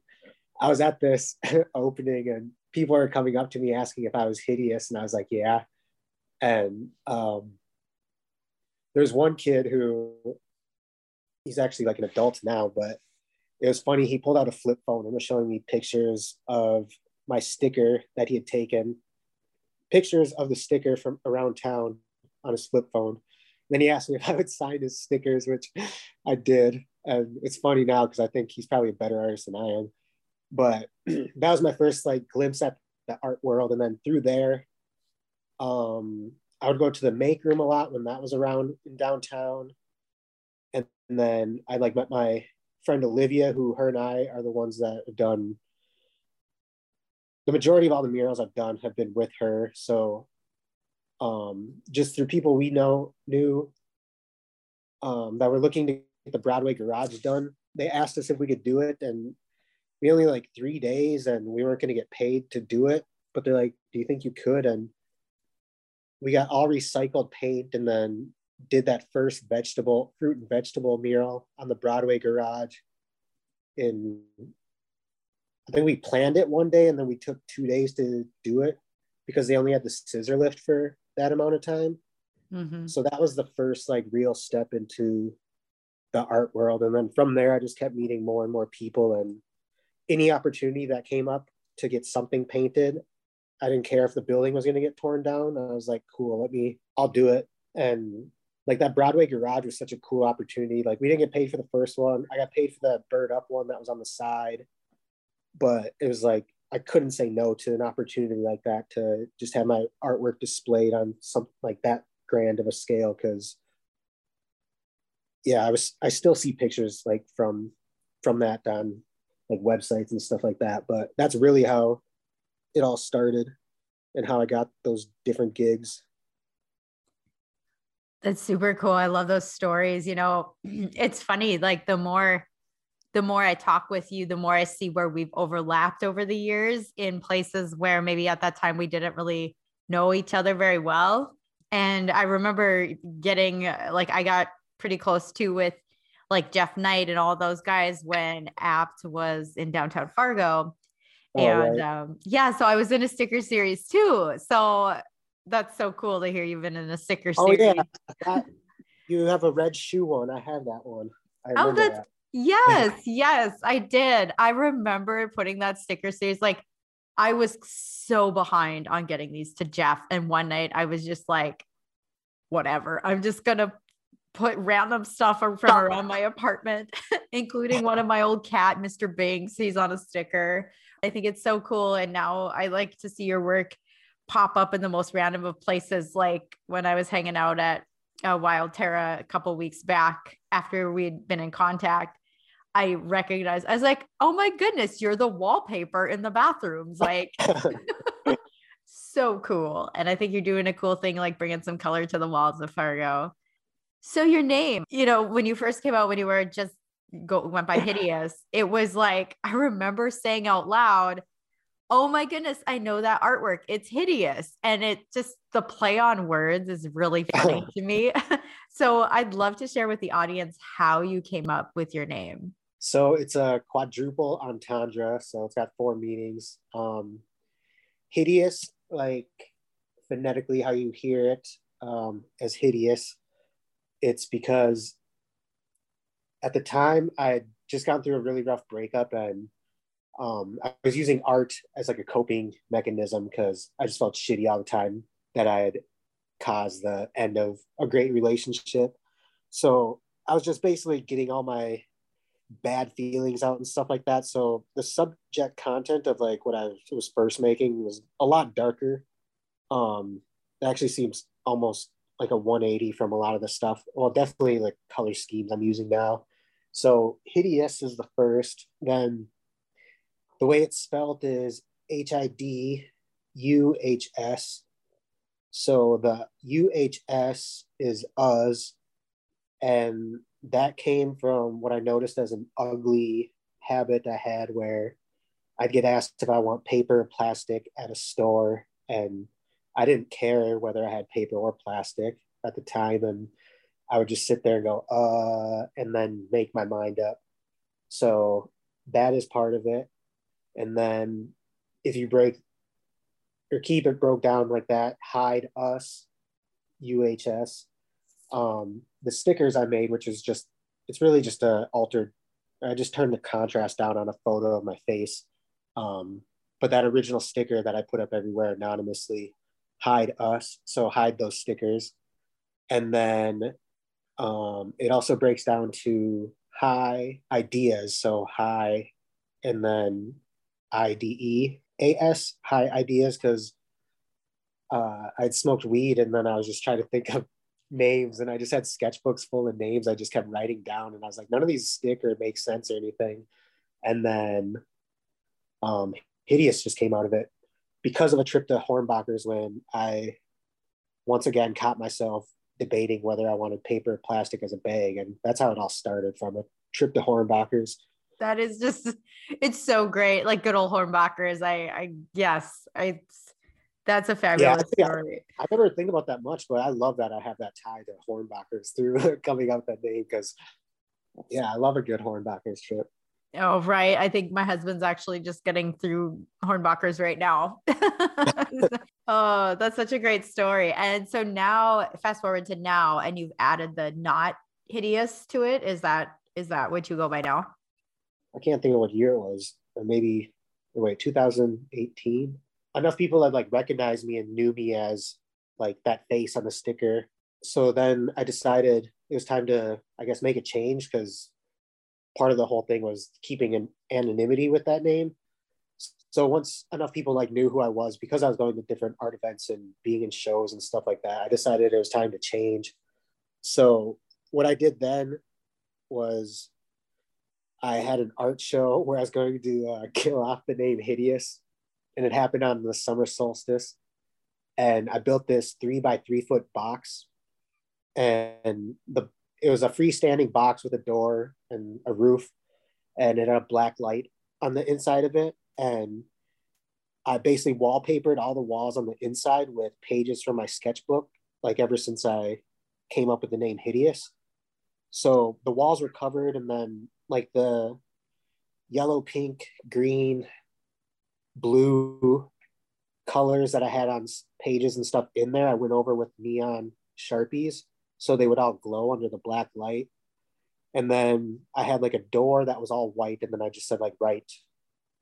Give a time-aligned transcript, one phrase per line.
[0.60, 1.36] I was at this
[1.74, 5.02] opening, and people were coming up to me asking if I was hideous, and I
[5.02, 5.62] was like, yeah.
[6.40, 7.52] And um,
[8.96, 10.14] there's one kid who
[11.44, 12.98] he's actually like an adult now, but
[13.60, 14.06] it was funny.
[14.06, 16.90] He pulled out a flip phone and was showing me pictures of
[17.28, 18.96] my sticker that he had taken,
[19.92, 21.98] pictures of the sticker from around town
[22.42, 23.10] on his flip phone.
[23.10, 23.20] And
[23.68, 25.70] then he asked me if I would sign his stickers, which
[26.26, 26.82] I did.
[27.04, 29.92] And it's funny now because I think he's probably a better artist than I am.
[30.50, 32.78] But that was my first like glimpse at
[33.08, 33.72] the art world.
[33.72, 34.66] And then through there,
[35.60, 38.96] um, I would go to the make room a lot when that was around in
[38.96, 39.70] downtown.
[40.72, 42.44] And, then I like met my
[42.84, 45.56] friend Olivia, who her and I are the ones that have done
[47.46, 49.72] the majority of all the murals I've done have been with her.
[49.74, 50.26] So
[51.20, 53.72] um, just through people we know knew
[55.02, 58.48] um, that were looking to get the Broadway garage done, they asked us if we
[58.48, 58.98] could do it.
[59.00, 59.34] And
[60.02, 63.04] we only like three days and we weren't going to get paid to do it.
[63.32, 64.66] But they're like, do you think you could?
[64.66, 64.88] And
[66.20, 68.30] we got all recycled paint and then
[68.70, 72.76] did that first vegetable fruit and vegetable mural on the Broadway garage
[73.76, 74.20] in
[75.68, 78.62] I think we planned it one day and then we took two days to do
[78.62, 78.78] it
[79.26, 81.98] because they only had the scissor lift for that amount of time.
[82.52, 82.86] Mm-hmm.
[82.86, 85.34] So that was the first like real step into
[86.12, 86.82] the art world.
[86.82, 89.38] And then from there, I just kept meeting more and more people and
[90.08, 93.00] any opportunity that came up to get something painted,
[93.62, 95.56] I didn't care if the building was going to get torn down.
[95.56, 97.48] I was like, cool, let me, I'll do it.
[97.74, 98.30] And
[98.66, 100.82] like that Broadway garage was such a cool opportunity.
[100.84, 102.26] Like we didn't get paid for the first one.
[102.32, 104.66] I got paid for the bird up one that was on the side,
[105.58, 109.54] but it was like I couldn't say no to an opportunity like that to just
[109.54, 113.14] have my artwork displayed on something like that grand of a scale.
[113.14, 113.56] Cause
[115.44, 117.70] yeah, I was I still see pictures like from
[118.24, 119.02] from that on
[119.48, 120.84] like websites and stuff like that.
[120.88, 122.02] But that's really how
[122.76, 123.48] it all started
[124.14, 126.02] and how I got those different gigs.
[128.22, 128.92] That's super cool.
[128.92, 130.06] I love those stories.
[130.06, 132.46] You know, it's funny, like the more
[133.14, 136.36] the more I talk with you, the more I see where we've overlapped over the
[136.36, 139.56] years in places where maybe at that time we didn't really
[139.88, 141.34] know each other very well.
[141.72, 142.88] And I remember
[143.20, 145.72] getting like I got pretty close to with
[146.28, 150.76] like Jeff Knight and all those guys when Apt was in downtown Fargo.
[151.36, 151.80] Oh, and right.
[151.80, 154.34] um, yeah, so I was in a sticker series too.
[154.38, 154.98] So
[155.46, 157.74] that's so cool to hear you've been in a sticker oh, series.
[157.76, 157.82] Yeah.
[158.24, 158.44] That,
[159.08, 160.30] you have a red shoe one.
[160.30, 161.10] I have that one.
[161.56, 162.06] oh, that's that.
[162.32, 164.32] yes, yes, I did.
[164.38, 166.42] I remember putting that sticker series.
[166.42, 166.62] Like
[167.16, 170.00] I was so behind on getting these to Jeff.
[170.10, 171.64] And one night I was just like,
[172.48, 173.00] whatever.
[173.04, 173.72] I'm just gonna
[174.34, 176.90] put random stuff from around my apartment,
[177.32, 179.14] including one of my old cat, Mr.
[179.14, 179.56] Binks.
[179.56, 180.72] He's on a sticker.
[181.02, 181.94] I think it's so cool.
[181.94, 183.76] And now I like to see your work
[184.28, 186.14] pop up in the most random of places.
[186.14, 187.84] Like when I was hanging out at
[188.24, 192.18] uh, Wild Terra a couple weeks back after we'd been in contact,
[192.74, 197.00] I recognized, I was like, oh my goodness, you're the wallpaper in the bathrooms.
[197.00, 197.32] Like,
[198.84, 199.90] so cool.
[199.94, 202.60] And I think you're doing a cool thing, like bringing some color to the walls
[202.60, 203.32] of Fargo.
[204.00, 206.74] So your name, you know, when you first came out, when you were just
[207.24, 211.22] go went by hideous, it was like I remember saying out loud,
[211.90, 213.60] "Oh my goodness, I know that artwork.
[213.68, 218.12] It's hideous." And it just the play on words is really funny to me.
[218.70, 222.54] so I'd love to share with the audience how you came up with your name.
[222.78, 225.20] So it's a quadruple entendre.
[225.22, 226.58] So it's got four meanings.
[226.74, 227.20] Um,
[228.10, 229.28] hideous, like
[230.08, 231.48] phonetically, how you hear it
[231.82, 233.16] um, as hideous
[234.02, 234.94] it's because
[236.42, 239.48] at the time I had just gone through a really rough breakup and
[240.18, 244.48] um, I was using art as like a coping mechanism because I just felt shitty
[244.48, 245.78] all the time that I had
[246.40, 248.96] caused the end of a great relationship.
[249.50, 251.82] So I was just basically getting all my
[252.62, 254.24] bad feelings out and stuff like that.
[254.24, 259.04] So the subject content of like what I was first making was a lot darker.
[259.70, 260.22] Um,
[260.60, 263.82] it actually seems almost like a 180 from a lot of the stuff.
[263.94, 266.24] Well, definitely like color schemes I'm using now.
[266.72, 268.66] So hideous is the first.
[268.80, 269.28] Then
[270.40, 272.86] the way it's spelled is H I D
[273.34, 274.62] U H S.
[275.50, 278.74] So the UHS is us.
[279.62, 284.96] And that came from what I noticed as an ugly habit I had where
[285.58, 289.28] I'd get asked if I want paper or plastic at a store and
[289.76, 293.04] I didn't care whether I had paper or plastic at the time.
[293.04, 293.28] And
[293.90, 297.20] I would just sit there and go, uh, and then make my mind up.
[297.88, 298.50] So
[298.92, 299.88] that is part of it.
[300.56, 301.30] And then
[301.84, 302.40] if you break
[303.52, 306.06] or keep it broke down like that, hide us,
[306.82, 307.64] UHS.
[308.32, 310.46] Um, the stickers I made, which is just,
[310.88, 312.12] it's really just a altered,
[312.62, 315.24] I just turned the contrast down on a photo of my face.
[315.76, 316.22] Um,
[316.60, 319.34] but that original sticker that I put up everywhere anonymously,
[319.78, 320.58] hide us.
[320.64, 321.92] So hide those stickers.
[322.70, 323.54] And then
[324.18, 327.98] um, it also breaks down to high ideas.
[327.98, 328.90] So high
[329.44, 330.14] and then
[330.72, 333.54] I D E A S, high ideas, because
[334.72, 337.24] uh, I'd smoked weed and then I was just trying to think of
[337.70, 341.04] names and I just had sketchbooks full of names I just kept writing down and
[341.04, 343.24] I was like, none of these stick or make sense or anything.
[343.84, 344.56] And then
[345.62, 345.94] um,
[346.30, 347.30] Hideuhs just came out of it
[347.86, 350.16] because of a trip to Hornbacher's when I
[351.06, 352.26] once again caught myself
[352.58, 354.96] debating whether I wanted paper or plastic as a bag.
[354.96, 356.42] And that's how it all started from a
[356.74, 357.78] trip to Hornbacher's.
[358.18, 358.88] That is just,
[359.40, 360.26] it's so great.
[360.26, 361.42] Like good old Hornbachers.
[361.42, 363.02] I, I, yes, I,
[363.84, 365.24] that's a fabulous yeah, story.
[365.38, 367.84] I, I never think about that much, but I love that I have that tie
[367.84, 370.34] to Hornbachers through coming up that name because,
[371.30, 372.88] yeah, I love a good Hornbachers trip.
[373.38, 373.96] Oh, right.
[373.96, 377.60] I think my husband's actually just getting through Hornbachers right now.
[379.08, 380.72] oh, that's such a great story.
[380.72, 384.36] And so now, fast forward to now, and you've added the not
[384.68, 385.62] hideous to it.
[385.62, 387.46] Is that is that what you go by now?
[388.34, 389.54] I can't think of what year it was.
[389.76, 390.32] Maybe
[390.74, 392.38] wait, 2018.
[392.74, 395.16] enough people had like recognized me and knew me as
[395.58, 397.08] like that face on the sticker.
[397.42, 401.30] So then I decided it was time to, I guess, make a change because
[402.16, 405.14] part of the whole thing was keeping an anonymity with that name.
[406.10, 408.96] So once enough people like knew who I was, because I was going to different
[409.00, 412.10] art events and being in shows and stuff like that, I decided it was time
[412.12, 412.74] to change.
[413.42, 413.98] So
[414.30, 415.18] what I did then
[415.90, 416.50] was
[417.62, 420.80] I had an art show where I was going to uh, kill off the name
[420.80, 421.38] Hideuhs,
[421.96, 423.76] and it happened on the summer solstice.
[424.58, 427.06] And I built this three by three foot box,
[427.94, 429.10] and the
[429.42, 432.30] it was a freestanding box with a door and a roof,
[432.98, 434.10] and it had a black light
[434.42, 435.34] on the inside of it.
[435.58, 436.04] And
[437.04, 441.08] I basically wallpapered all the walls on the inside with pages from my sketchbook,
[441.42, 442.40] like ever since I
[442.90, 444.10] came up with the name Hideuhs.
[444.90, 447.78] So the walls were covered, and then like the
[448.68, 450.26] yellow, pink, green,
[451.36, 452.30] blue
[453.06, 454.06] colors that I had on
[454.42, 457.62] pages and stuff in there, I went over with neon sharpies
[457.98, 459.88] so they would all glow under the black light.
[460.76, 463.66] And then I had like a door that was all white, and then I just
[463.66, 464.30] said like write,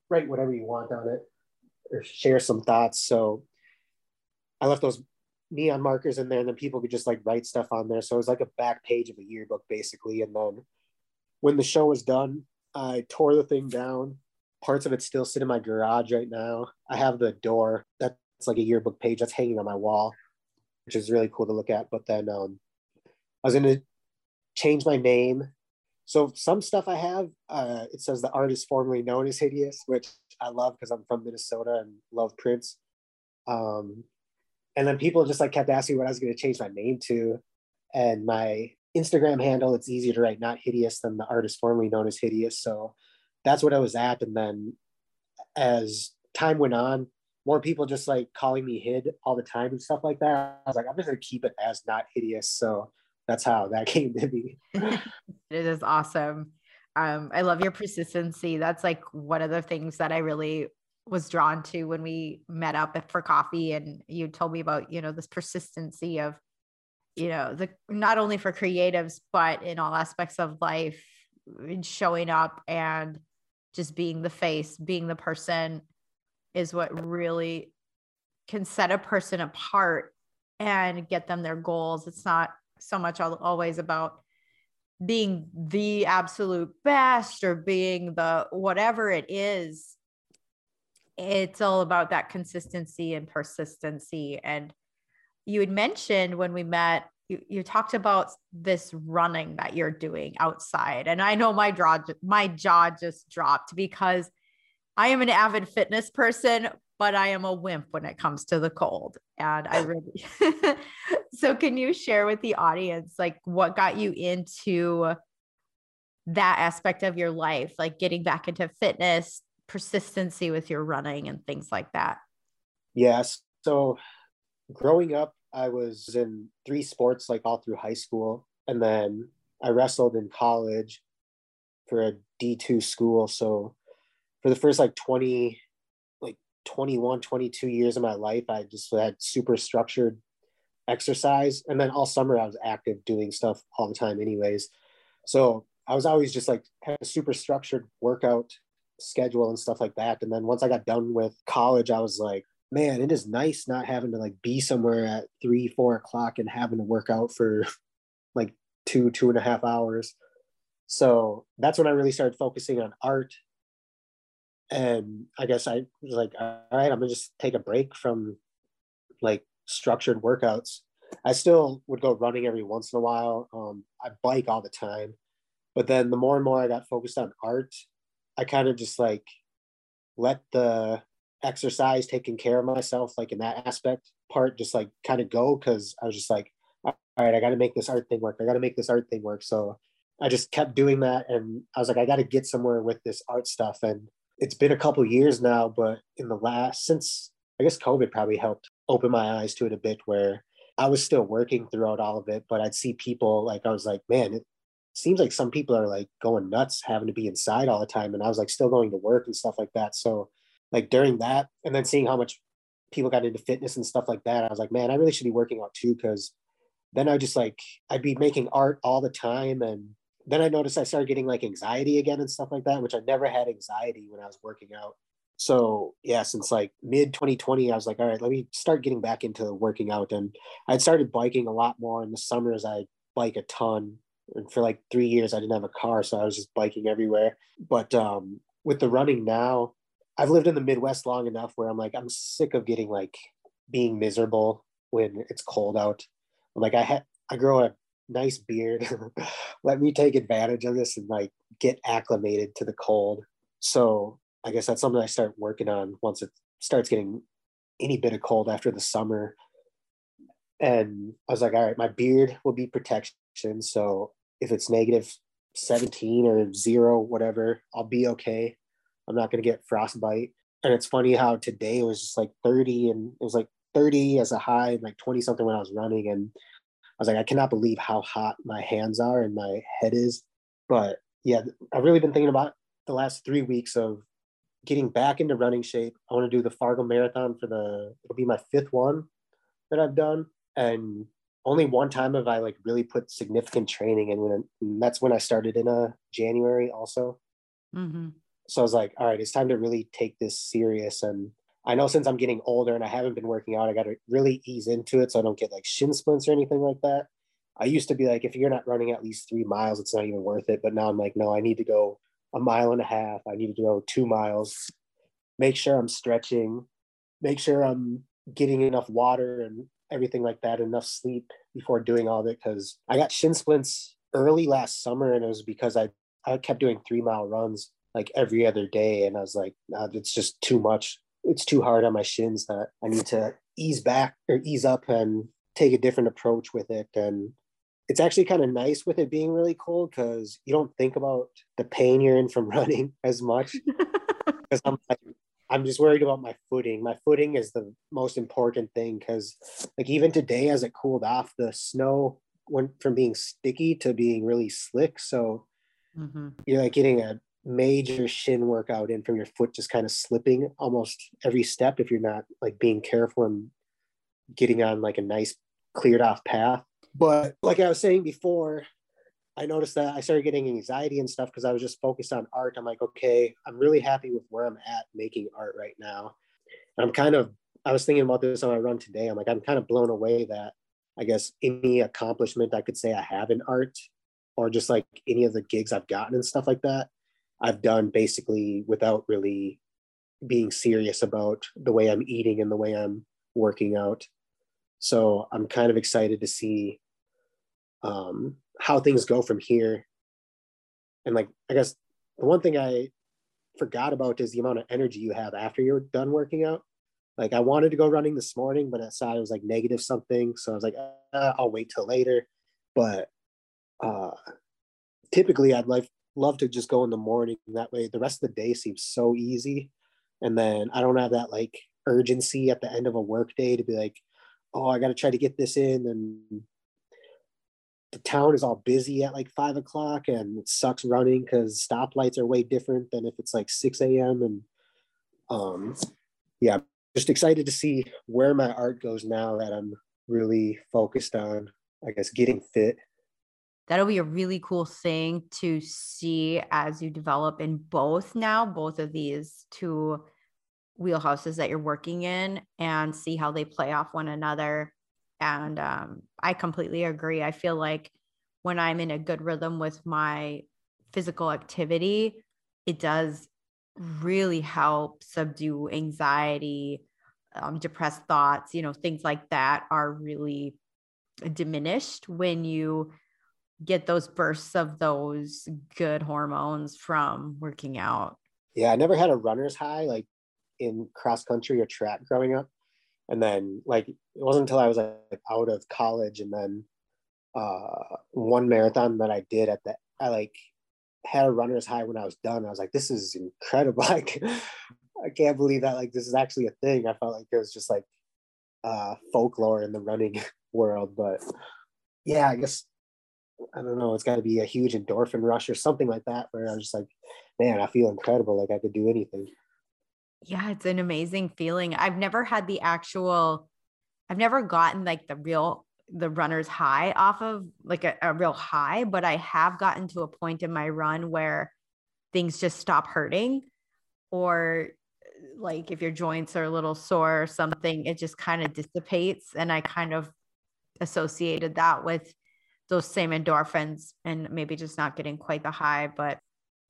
[0.09, 1.21] write whatever you want on it,
[1.91, 3.01] or share some thoughts.
[3.01, 3.43] So
[4.61, 5.03] I left those
[5.51, 8.03] neon markers in there, and then people could just like write stuff on there.
[8.03, 10.23] So it was like a back page of a yearbook basically.
[10.23, 10.65] And then
[11.41, 14.19] when the show was done, I tore the thing down.
[14.65, 16.69] Parts of it still sit in my garage right now.
[16.89, 18.15] I have the door that's
[18.47, 20.15] like a yearbook page that's hanging on my wall,
[20.87, 21.91] which is really cool to look at.
[21.91, 22.61] But then um,
[23.43, 23.83] I was to
[24.55, 25.49] change my name.
[26.07, 30.09] So some stuff I have, uh, it says the artist formerly known as Hideuhs, which
[30.41, 32.77] I love because I'm from Minnesota and love Prince.
[33.47, 34.05] Um,
[34.77, 36.99] and then people just like kept asking what I was going to change my name
[37.05, 37.39] to,
[37.95, 39.75] and my Instagram handle.
[39.75, 42.55] It's easier to write not hideous than the artist formerly known as Hideuhs.
[42.55, 42.95] So
[43.45, 44.23] that's what I was at.
[44.23, 44.75] And then
[45.57, 47.07] as time went on,
[47.47, 50.63] more people just like calling me Hid all the time and stuff like that.
[50.67, 52.51] I was like, I'm just gonna keep it as not hideous.
[52.51, 52.91] So
[53.27, 54.59] that's how that came to be.
[54.75, 55.01] it
[55.51, 56.53] is awesome.
[56.97, 58.57] Um, I love your persistency.
[58.57, 60.69] That's like one of the things that I really
[61.07, 65.03] was drawn to when we met up for coffee and you told me about, you
[65.03, 66.35] know, this persistency of,
[67.17, 71.03] you know, the not only for creatives, but in all aspects of life,
[71.67, 73.19] in showing up and
[73.75, 75.83] just being the face, being the person
[76.55, 77.73] is what really
[78.49, 80.15] can set a person apart
[80.61, 82.07] and get them their goals.
[82.07, 82.51] It's not
[82.89, 84.21] so much always about
[85.05, 89.97] being the absolute best or being the whatever it is.
[91.17, 94.41] It's all about that consistency and persistency.
[94.43, 94.73] And
[95.47, 100.35] you had mentioned when we met you, you talked about this running that you're doing
[100.39, 101.09] outside.
[101.09, 104.31] And i know my jaw my jaw just dropped because
[104.97, 106.69] i am an avid fitness person
[106.99, 109.19] but I am a wimp when it comes to the cold.
[109.39, 110.25] And I really,
[111.35, 115.15] so can you share with the audience, like what got you into
[116.27, 121.45] that aspect of your life, like getting back into fitness, persistency with your running and
[121.47, 122.19] things like that?
[122.95, 123.41] Yes.
[123.63, 123.99] So
[124.73, 128.47] growing up, I was in three sports like all through high school.
[128.67, 129.29] And then
[129.63, 131.03] I wrestled in college
[131.89, 133.29] for a D2 school.
[133.29, 133.75] So
[134.43, 135.61] for the first like 20,
[136.21, 140.19] like 21, 22 years of my life, I just had super structured
[140.89, 141.63] exercise.
[141.67, 144.69] And then all summer, I was active doing stuff all the time, anyways.
[145.27, 148.53] So I was always just like had a super structured workout
[149.01, 150.23] schedule and stuff like that.
[150.23, 153.69] And then once I got done with college, I was like, man, it is nice
[153.69, 157.35] not having to like be somewhere at three, four o'clock and having to work out
[157.35, 157.65] for
[158.35, 158.55] like
[158.87, 160.15] two, two and a half hours.
[160.87, 163.35] So that's when I really started focusing on art
[164.71, 168.37] and I guess I was like, all right, I'm gonna just take a break from
[169.23, 170.81] like structured workouts.
[171.25, 173.49] I still would go running every once in a while.
[173.53, 175.15] Um, I bike all the time,
[175.75, 177.75] but then the more and more I got focused on art,
[178.37, 179.25] I kind of just like
[180.17, 181.03] let the
[181.43, 185.57] exercise taking care of myself, like in that aspect part, just like kind of go
[185.57, 186.51] because I was just like,
[186.85, 188.39] all right, I got to make this art thing work.
[188.41, 189.43] I got to make this art thing work.
[189.43, 189.79] So
[190.21, 193.03] I just kept doing that, and I was like, I got to get somewhere with
[193.05, 197.31] this art stuff, and it's been a couple years now, but in the last since
[197.61, 200.45] I guess COVID probably helped open my eyes to it a bit where
[200.77, 203.87] I was still working throughout all of it, but I'd see people like I was
[203.87, 204.45] like, man, it
[204.93, 208.15] seems like some people are like going nuts having to be inside all the time.
[208.15, 209.95] And I was like still going to work and stuff like that.
[209.95, 210.31] So
[210.73, 212.41] like during that and then seeing how much
[212.93, 215.25] people got into fitness and stuff like that, I was like, man, I really should
[215.25, 216.33] be working out too, because
[216.93, 217.59] then I just like
[217.91, 219.91] I'd be making art all the time and
[220.27, 223.01] then I noticed I started getting like anxiety again and stuff like that, which I
[223.07, 224.97] never had anxiety when I was working out.
[225.45, 229.03] So yeah, since like mid 2020, I was like, all right, let me start getting
[229.03, 230.11] back into working out.
[230.11, 230.35] And
[230.69, 232.65] I'd started biking a lot more in the summers.
[232.65, 233.99] I bike a ton.
[234.35, 236.89] And for like three years, I didn't have a car, so I was just biking
[236.89, 237.37] everywhere.
[237.69, 239.75] But um, with the running now,
[240.17, 243.15] I've lived in the Midwest long enough where I'm like, I'm sick of getting like
[243.71, 246.05] being miserable when it's cold out.
[246.57, 247.75] I'm like, I had I grow a
[248.09, 248.89] nice beard.
[249.63, 253.25] Let me take advantage of this and like get acclimated to the cold.
[253.61, 257.23] So I guess that's something I start working on once it starts getting
[257.81, 259.35] any bit of cold after the summer.
[260.61, 263.17] And I was like, all right, my beard will be protection.
[263.61, 265.13] So if it's negative
[265.57, 268.57] 17 or zero, whatever, I'll be okay.
[269.09, 270.31] I'm not going to get frostbite.
[270.63, 274.19] And it's funny how today it was just like 30 and it was like 30
[274.19, 276.09] as a high and like 20 something when I was running.
[276.11, 279.93] And I was like, I cannot believe how hot my hands are and my head
[279.95, 280.23] is.
[280.69, 282.53] But yeah, I've really been thinking about
[282.87, 284.03] the last three weeks of
[284.65, 285.97] getting back into running shape.
[286.11, 289.05] I want to do the Fargo Marathon for the, it'll be my fifth one
[289.71, 290.27] that I've done.
[290.57, 291.07] And
[291.45, 295.13] only one time have I like really put significant training in when and that's when
[295.13, 297.19] I started in a uh, January also.
[297.77, 298.09] Mm-hmm.
[298.49, 301.03] So I was like, all right, it's time to really take this serious.
[301.03, 301.31] And
[301.67, 303.97] I know since I'm getting older and I haven't been working out, I got to
[304.09, 307.07] really ease into it so I don't get like shin splints or anything like that.
[307.59, 310.05] I used to be like, if you're not running at least three miles, it's not
[310.05, 310.61] even worth it.
[310.63, 312.01] But now I'm like, no, I need to go
[312.35, 313.21] a mile and a half.
[313.29, 314.71] I need to go two miles.
[315.39, 316.67] Make sure I'm stretching.
[317.23, 322.21] Make sure I'm getting enough water and everything like that, enough sleep before doing all
[322.21, 322.39] of it.
[322.43, 325.91] Because I got shin splints early last summer, and it was because I
[326.27, 329.89] I kept doing three mile runs like every other day, and I was like, nah,
[329.93, 333.81] it's just too much it's too hard on my shins that I need to ease
[333.81, 336.89] back or ease up and take a different approach with it.
[336.95, 337.33] And
[337.89, 341.29] it's actually kind of nice with it being really cold because you don't think about
[341.57, 343.57] the pain you're in from running as much.
[344.51, 345.01] Because I'm like,
[345.51, 346.83] I'm just worried about my footing.
[346.83, 349.37] My footing is the most important thing because,
[349.77, 354.25] like, even today as it cooled off, the snow went from being sticky to being
[354.25, 354.99] really slick.
[354.99, 355.47] So
[355.99, 356.29] mm-hmm.
[356.47, 360.51] you're like getting a major shin workout in from your foot just kind of slipping
[360.59, 363.51] almost every step if you're not like being careful and
[364.35, 365.35] getting on like a nice
[365.75, 366.63] cleared off path.
[366.95, 368.65] But like I was saying before,
[369.37, 372.29] I noticed that I started getting anxiety and stuff because I was just focused on
[372.33, 372.55] art.
[372.57, 376.15] I'm like, okay, I'm really happy with where I'm at making art right now.
[376.79, 377.33] And I'm kind of,
[377.65, 379.09] I was thinking about this on my run today.
[379.09, 380.53] I'm like, I'm kind of blown away that
[380.97, 383.77] I guess any accomplishment I could say I have in art
[384.37, 386.89] or just like any of the gigs I've gotten and stuff like that
[387.41, 389.61] I've done basically without really
[390.27, 393.05] being serious about the way I'm eating and the way I'm
[393.35, 394.07] working out.
[394.79, 396.81] So I'm kind of excited to see
[397.85, 399.87] um, how things go from here.
[401.05, 401.75] And like, I guess
[402.19, 402.89] the one thing I
[403.59, 406.63] forgot about is the amount of energy you have after you're done working out.
[407.17, 409.81] Like I wanted to go running this morning, but I saw it was like negative
[409.81, 410.35] something.
[410.37, 410.75] So I was like,
[411.13, 412.27] uh, I'll wait till later.
[412.75, 413.09] But
[413.85, 414.11] uh,
[415.13, 417.37] typically I'd like love to just go in the morning.
[417.49, 419.71] That way, the rest of the day seems so easy.
[420.23, 423.57] And then I don't have that like urgency at the end of a work day
[423.57, 423.97] to be like,
[424.55, 425.87] oh, I got to try to get this in.
[425.87, 426.43] And
[427.95, 432.19] the town is all busy at like five o'clock and it sucks running because stoplights
[432.19, 434.23] are way different than if it's like 6 a.m.
[434.23, 434.43] And
[435.31, 435.75] um,
[436.41, 436.59] yeah,
[436.95, 439.75] just excited to see where my art goes now that I'm
[440.09, 441.51] really focused on,
[441.87, 442.77] I guess, getting fit
[443.67, 448.79] that'll be a really cool thing to see as you develop in both now, both
[448.79, 450.05] of these two
[450.81, 454.73] wheelhouses that you're working in and see how they play off one another.
[455.21, 457.23] And um, I completely agree.
[457.23, 457.93] I feel like
[458.43, 460.43] when I'm in a good rhythm with my
[460.93, 462.23] physical activity,
[462.67, 463.29] it does
[463.77, 466.85] really help subdue anxiety,
[467.35, 470.55] um, depressed thoughts, you know, things like that are really
[471.33, 472.93] diminished when you
[473.65, 478.19] get those bursts of those good hormones from working out.
[478.55, 480.07] Yeah, I never had a runner's high like
[480.59, 482.51] in cross country or track growing up.
[483.09, 486.65] And then like it wasn't until I was like out of college and then
[487.35, 490.35] uh one marathon that I did at the I like
[491.07, 492.47] had a runner's high when I was done.
[492.47, 493.85] I was like, this is incredible.
[493.89, 494.23] Like
[495.05, 496.87] I can't believe that like this is actually a thing.
[496.87, 497.85] I felt like it was just like
[498.63, 500.95] uh folklore in the running world.
[500.97, 501.21] But
[502.05, 502.65] yeah, I guess
[503.55, 506.29] I don't know, it's got to be a huge endorphin rush or something like that,
[506.31, 506.87] where i was just like,
[507.41, 508.41] man, I feel incredible.
[508.41, 509.27] Like I could do anything.
[510.27, 511.75] Yeah, it's an amazing feeling.
[511.75, 513.49] I've never had the actual,
[514.09, 518.33] I've never gotten like the real, the runner's high off of like a, a real
[518.33, 521.53] high, but I have gotten to a point in my run where
[522.15, 523.43] things just stop hurting
[524.11, 524.69] or
[525.37, 529.33] like if your joints are a little sore or something, it just kind of dissipates.
[529.37, 530.11] And I kind of
[530.81, 532.15] associated that with
[532.71, 535.91] those same endorphins and maybe just not getting quite the high.
[535.95, 536.19] But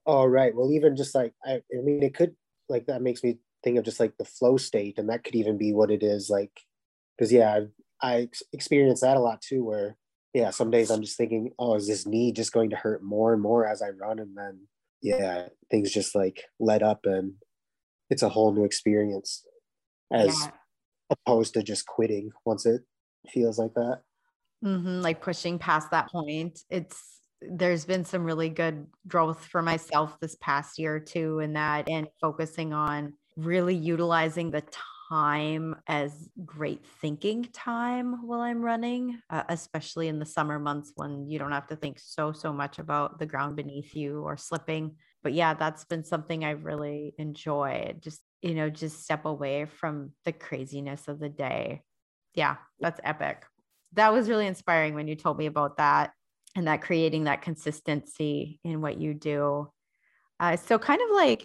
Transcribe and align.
All 0.07 0.29
right. 0.29 0.53
Well, 0.55 0.73
even 0.73 0.97
just 0.97 1.15
like, 1.15 1.35
I, 1.45 1.55
I 1.55 1.83
mean, 1.83 2.03
it 2.03 2.15
could 2.15 2.35
like 2.69 2.87
that 2.87 3.03
makes 3.03 3.23
me 3.23 3.39
think 3.63 3.79
of 3.79 3.85
just 3.85 4.01
like 4.01 4.17
the 4.17 4.25
flow 4.25 4.57
state, 4.57 4.99
and 4.99 5.09
that 5.09 5.25
could 5.25 5.35
even 5.35 5.59
be 5.59 5.73
what 5.73 5.91
it 5.91 6.03
is. 6.03 6.31
Like, 6.31 6.61
because 7.17 7.33
yeah, 7.33 7.61
I, 8.03 8.15
I 8.15 8.29
experience 8.53 9.01
that 9.01 9.17
a 9.17 9.21
lot 9.21 9.41
too, 9.41 9.65
where 9.65 9.97
yeah, 10.35 10.51
some 10.51 10.71
days 10.71 10.91
I'm 10.91 11.01
just 11.01 11.17
thinking, 11.17 11.53
oh, 11.59 11.77
is 11.77 11.87
this 11.87 12.07
knee 12.07 12.33
just 12.33 12.53
going 12.53 12.71
to 12.71 12.77
hurt 12.77 13.03
more 13.03 13.33
and 13.33 13.41
more 13.41 13.67
as 13.67 13.81
I 13.81 13.91
run? 13.91 14.19
And 14.19 14.37
then, 14.37 14.67
yeah, 15.01 15.47
things 15.71 15.93
just 15.93 16.15
like 16.15 16.43
let 16.59 16.83
up 16.83 17.01
and 17.05 17.35
it's 18.11 18.23
a 18.23 18.29
whole 18.29 18.53
new 18.53 18.65
experience 18.65 19.47
as 20.13 20.37
yeah. 20.41 20.51
opposed 21.11 21.55
to 21.55 21.63
just 21.63 21.87
quitting 21.87 22.31
once 22.45 22.67
it 22.67 22.83
feels 23.29 23.59
like 23.59 23.75
that. 23.75 24.01
Mm-hmm, 24.65 25.03
like 25.03 25.23
pushing 25.23 25.59
past 25.59 25.93
that 25.93 26.11
point. 26.11 26.61
It's, 26.69 27.01
there's 27.51 27.85
been 27.85 28.05
some 28.05 28.25
really 28.25 28.49
good 28.49 28.87
growth 29.07 29.45
for 29.45 29.63
myself 29.63 30.19
this 30.21 30.37
past 30.41 30.79
year 30.79 30.99
too, 31.01 31.41
in 31.41 31.55
that 31.55 31.89
and 31.89 32.09
focusing 32.21 32.73
on 32.73 33.15
really 33.37 33.75
utilizing 33.75 34.51
the 34.51 34.63
time 35.09 35.77
as 35.87 36.29
great 36.45 36.85
thinking 37.01 37.45
time 37.53 38.27
while 38.27 38.41
I'm 38.41 38.63
running, 38.63 39.21
uh, 39.31 39.43
especially 39.49 40.09
in 40.09 40.19
the 40.19 40.27
summer 40.27 40.59
months 40.59 40.93
when 40.95 41.29
you 41.29 41.39
don't 41.39 41.53
have 41.53 41.67
to 41.69 41.77
think 41.77 41.99
so, 41.99 42.33
so 42.33 42.53
much 42.53 42.79
about 42.79 43.19
the 43.19 43.27
ground 43.27 43.57
beneath 43.57 43.95
you 43.95 44.23
or 44.23 44.37
slipping. 44.37 44.97
But 45.23 45.35
yeah, 45.35 45.55
that's 45.55 45.85
been 45.85 46.05
something 46.05 46.45
I've 46.45 46.65
really 46.65 47.15
enjoyed. 47.19 48.03
Just, 48.03 48.23
you 48.43 48.55
know, 48.55 48.71
just 48.71 49.03
step 49.05 49.25
away 49.25 49.67
from 49.67 50.13
the 50.25 50.33
craziness 50.33 51.09
of 51.09 51.19
the 51.19 51.29
day. 51.29 51.83
Yeah, 52.35 52.57
that's 52.81 53.01
epic. 53.05 53.45
That 53.93 54.13
was 54.13 54.29
really 54.29 54.47
inspiring 54.47 54.95
when 54.95 55.09
you 55.09 55.17
told 55.17 55.39
me 55.39 55.47
about 55.47 55.77
that 55.77 56.13
and 56.55 56.67
that 56.67 56.83
creating 56.83 57.25
that 57.25 57.43
consistency 57.43 58.61
in 58.65 58.81
what 58.81 58.99
you 58.99 59.15
do. 59.15 59.71
Uh, 60.41 60.57
so, 60.57 60.79
kind 60.79 61.01
of 61.01 61.15
like 61.15 61.45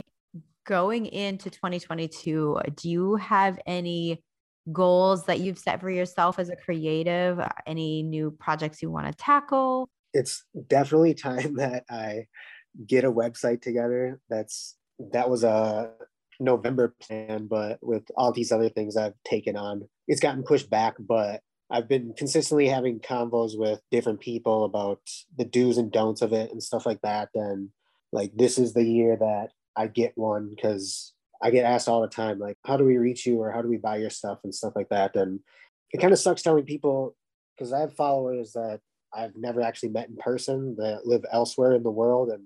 going 0.65 1.05
into 1.07 1.49
2022, 1.49 2.59
do 2.75 2.89
you 2.89 3.15
have 3.15 3.59
any 3.65 4.23
goals 4.71 5.25
that 5.25 5.39
you've 5.39 5.57
set 5.57 5.79
for 5.79 5.89
yourself 5.89 6.39
as 6.39 6.49
a 6.49 6.55
creative? 6.55 7.39
Uh, 7.39 7.49
any 7.65 8.03
new 8.03 8.31
projects 8.31 8.81
you 8.81 8.91
want 8.91 9.07
to 9.07 9.13
tackle? 9.13 9.89
It's 10.13 10.43
definitely 10.67 11.13
time 11.15 11.55
that 11.55 11.85
I 11.89 12.27
get 12.85 13.03
a 13.03 13.11
website 13.11 13.61
together. 13.61 14.19
That's 14.29 14.75
that 15.11 15.29
was 15.29 15.43
a 15.43 15.91
November 16.39 16.95
plan, 16.99 17.47
but 17.47 17.79
with 17.81 18.03
all 18.15 18.31
these 18.31 18.51
other 18.51 18.69
things 18.69 18.95
I've 18.95 19.13
taken 19.25 19.55
on, 19.55 19.87
it's 20.07 20.21
gotten 20.21 20.43
pushed 20.43 20.69
back. 20.69 20.95
But 20.99 21.41
I've 21.71 21.87
been 21.87 22.13
consistently 22.17 22.67
having 22.67 22.99
convos 22.99 23.57
with 23.57 23.81
different 23.91 24.19
people 24.19 24.65
about 24.65 25.01
the 25.37 25.45
do's 25.45 25.77
and 25.77 25.91
don'ts 25.91 26.21
of 26.21 26.33
it 26.33 26.51
and 26.51 26.61
stuff 26.61 26.85
like 26.85 27.01
that. 27.01 27.29
And 27.35 27.69
like 28.11 28.31
this 28.35 28.57
is 28.57 28.73
the 28.73 28.83
year 28.83 29.15
that 29.17 29.49
I 29.77 29.87
get 29.87 30.17
one 30.17 30.49
because 30.49 31.13
I 31.41 31.51
get 31.51 31.65
asked 31.65 31.87
all 31.87 32.01
the 32.01 32.07
time, 32.07 32.39
like, 32.39 32.57
how 32.65 32.75
do 32.75 32.83
we 32.83 32.97
reach 32.97 33.25
you 33.25 33.39
or 33.39 33.51
how 33.51 33.61
do 33.61 33.69
we 33.69 33.77
buy 33.77 33.97
your 33.97 34.09
stuff 34.09 34.39
and 34.43 34.53
stuff 34.53 34.73
like 34.75 34.89
that. 34.89 35.15
And 35.15 35.39
it 35.91 36.01
kind 36.01 36.11
of 36.11 36.19
sucks 36.19 36.41
telling 36.41 36.65
people 36.65 37.15
because 37.57 37.71
I 37.71 37.79
have 37.79 37.93
followers 37.93 38.53
that 38.53 38.81
I've 39.13 39.35
never 39.35 39.61
actually 39.61 39.89
met 39.89 40.09
in 40.09 40.17
person 40.17 40.75
that 40.77 41.05
live 41.05 41.23
elsewhere 41.31 41.73
in 41.73 41.83
the 41.83 41.91
world. 41.91 42.29
And 42.29 42.43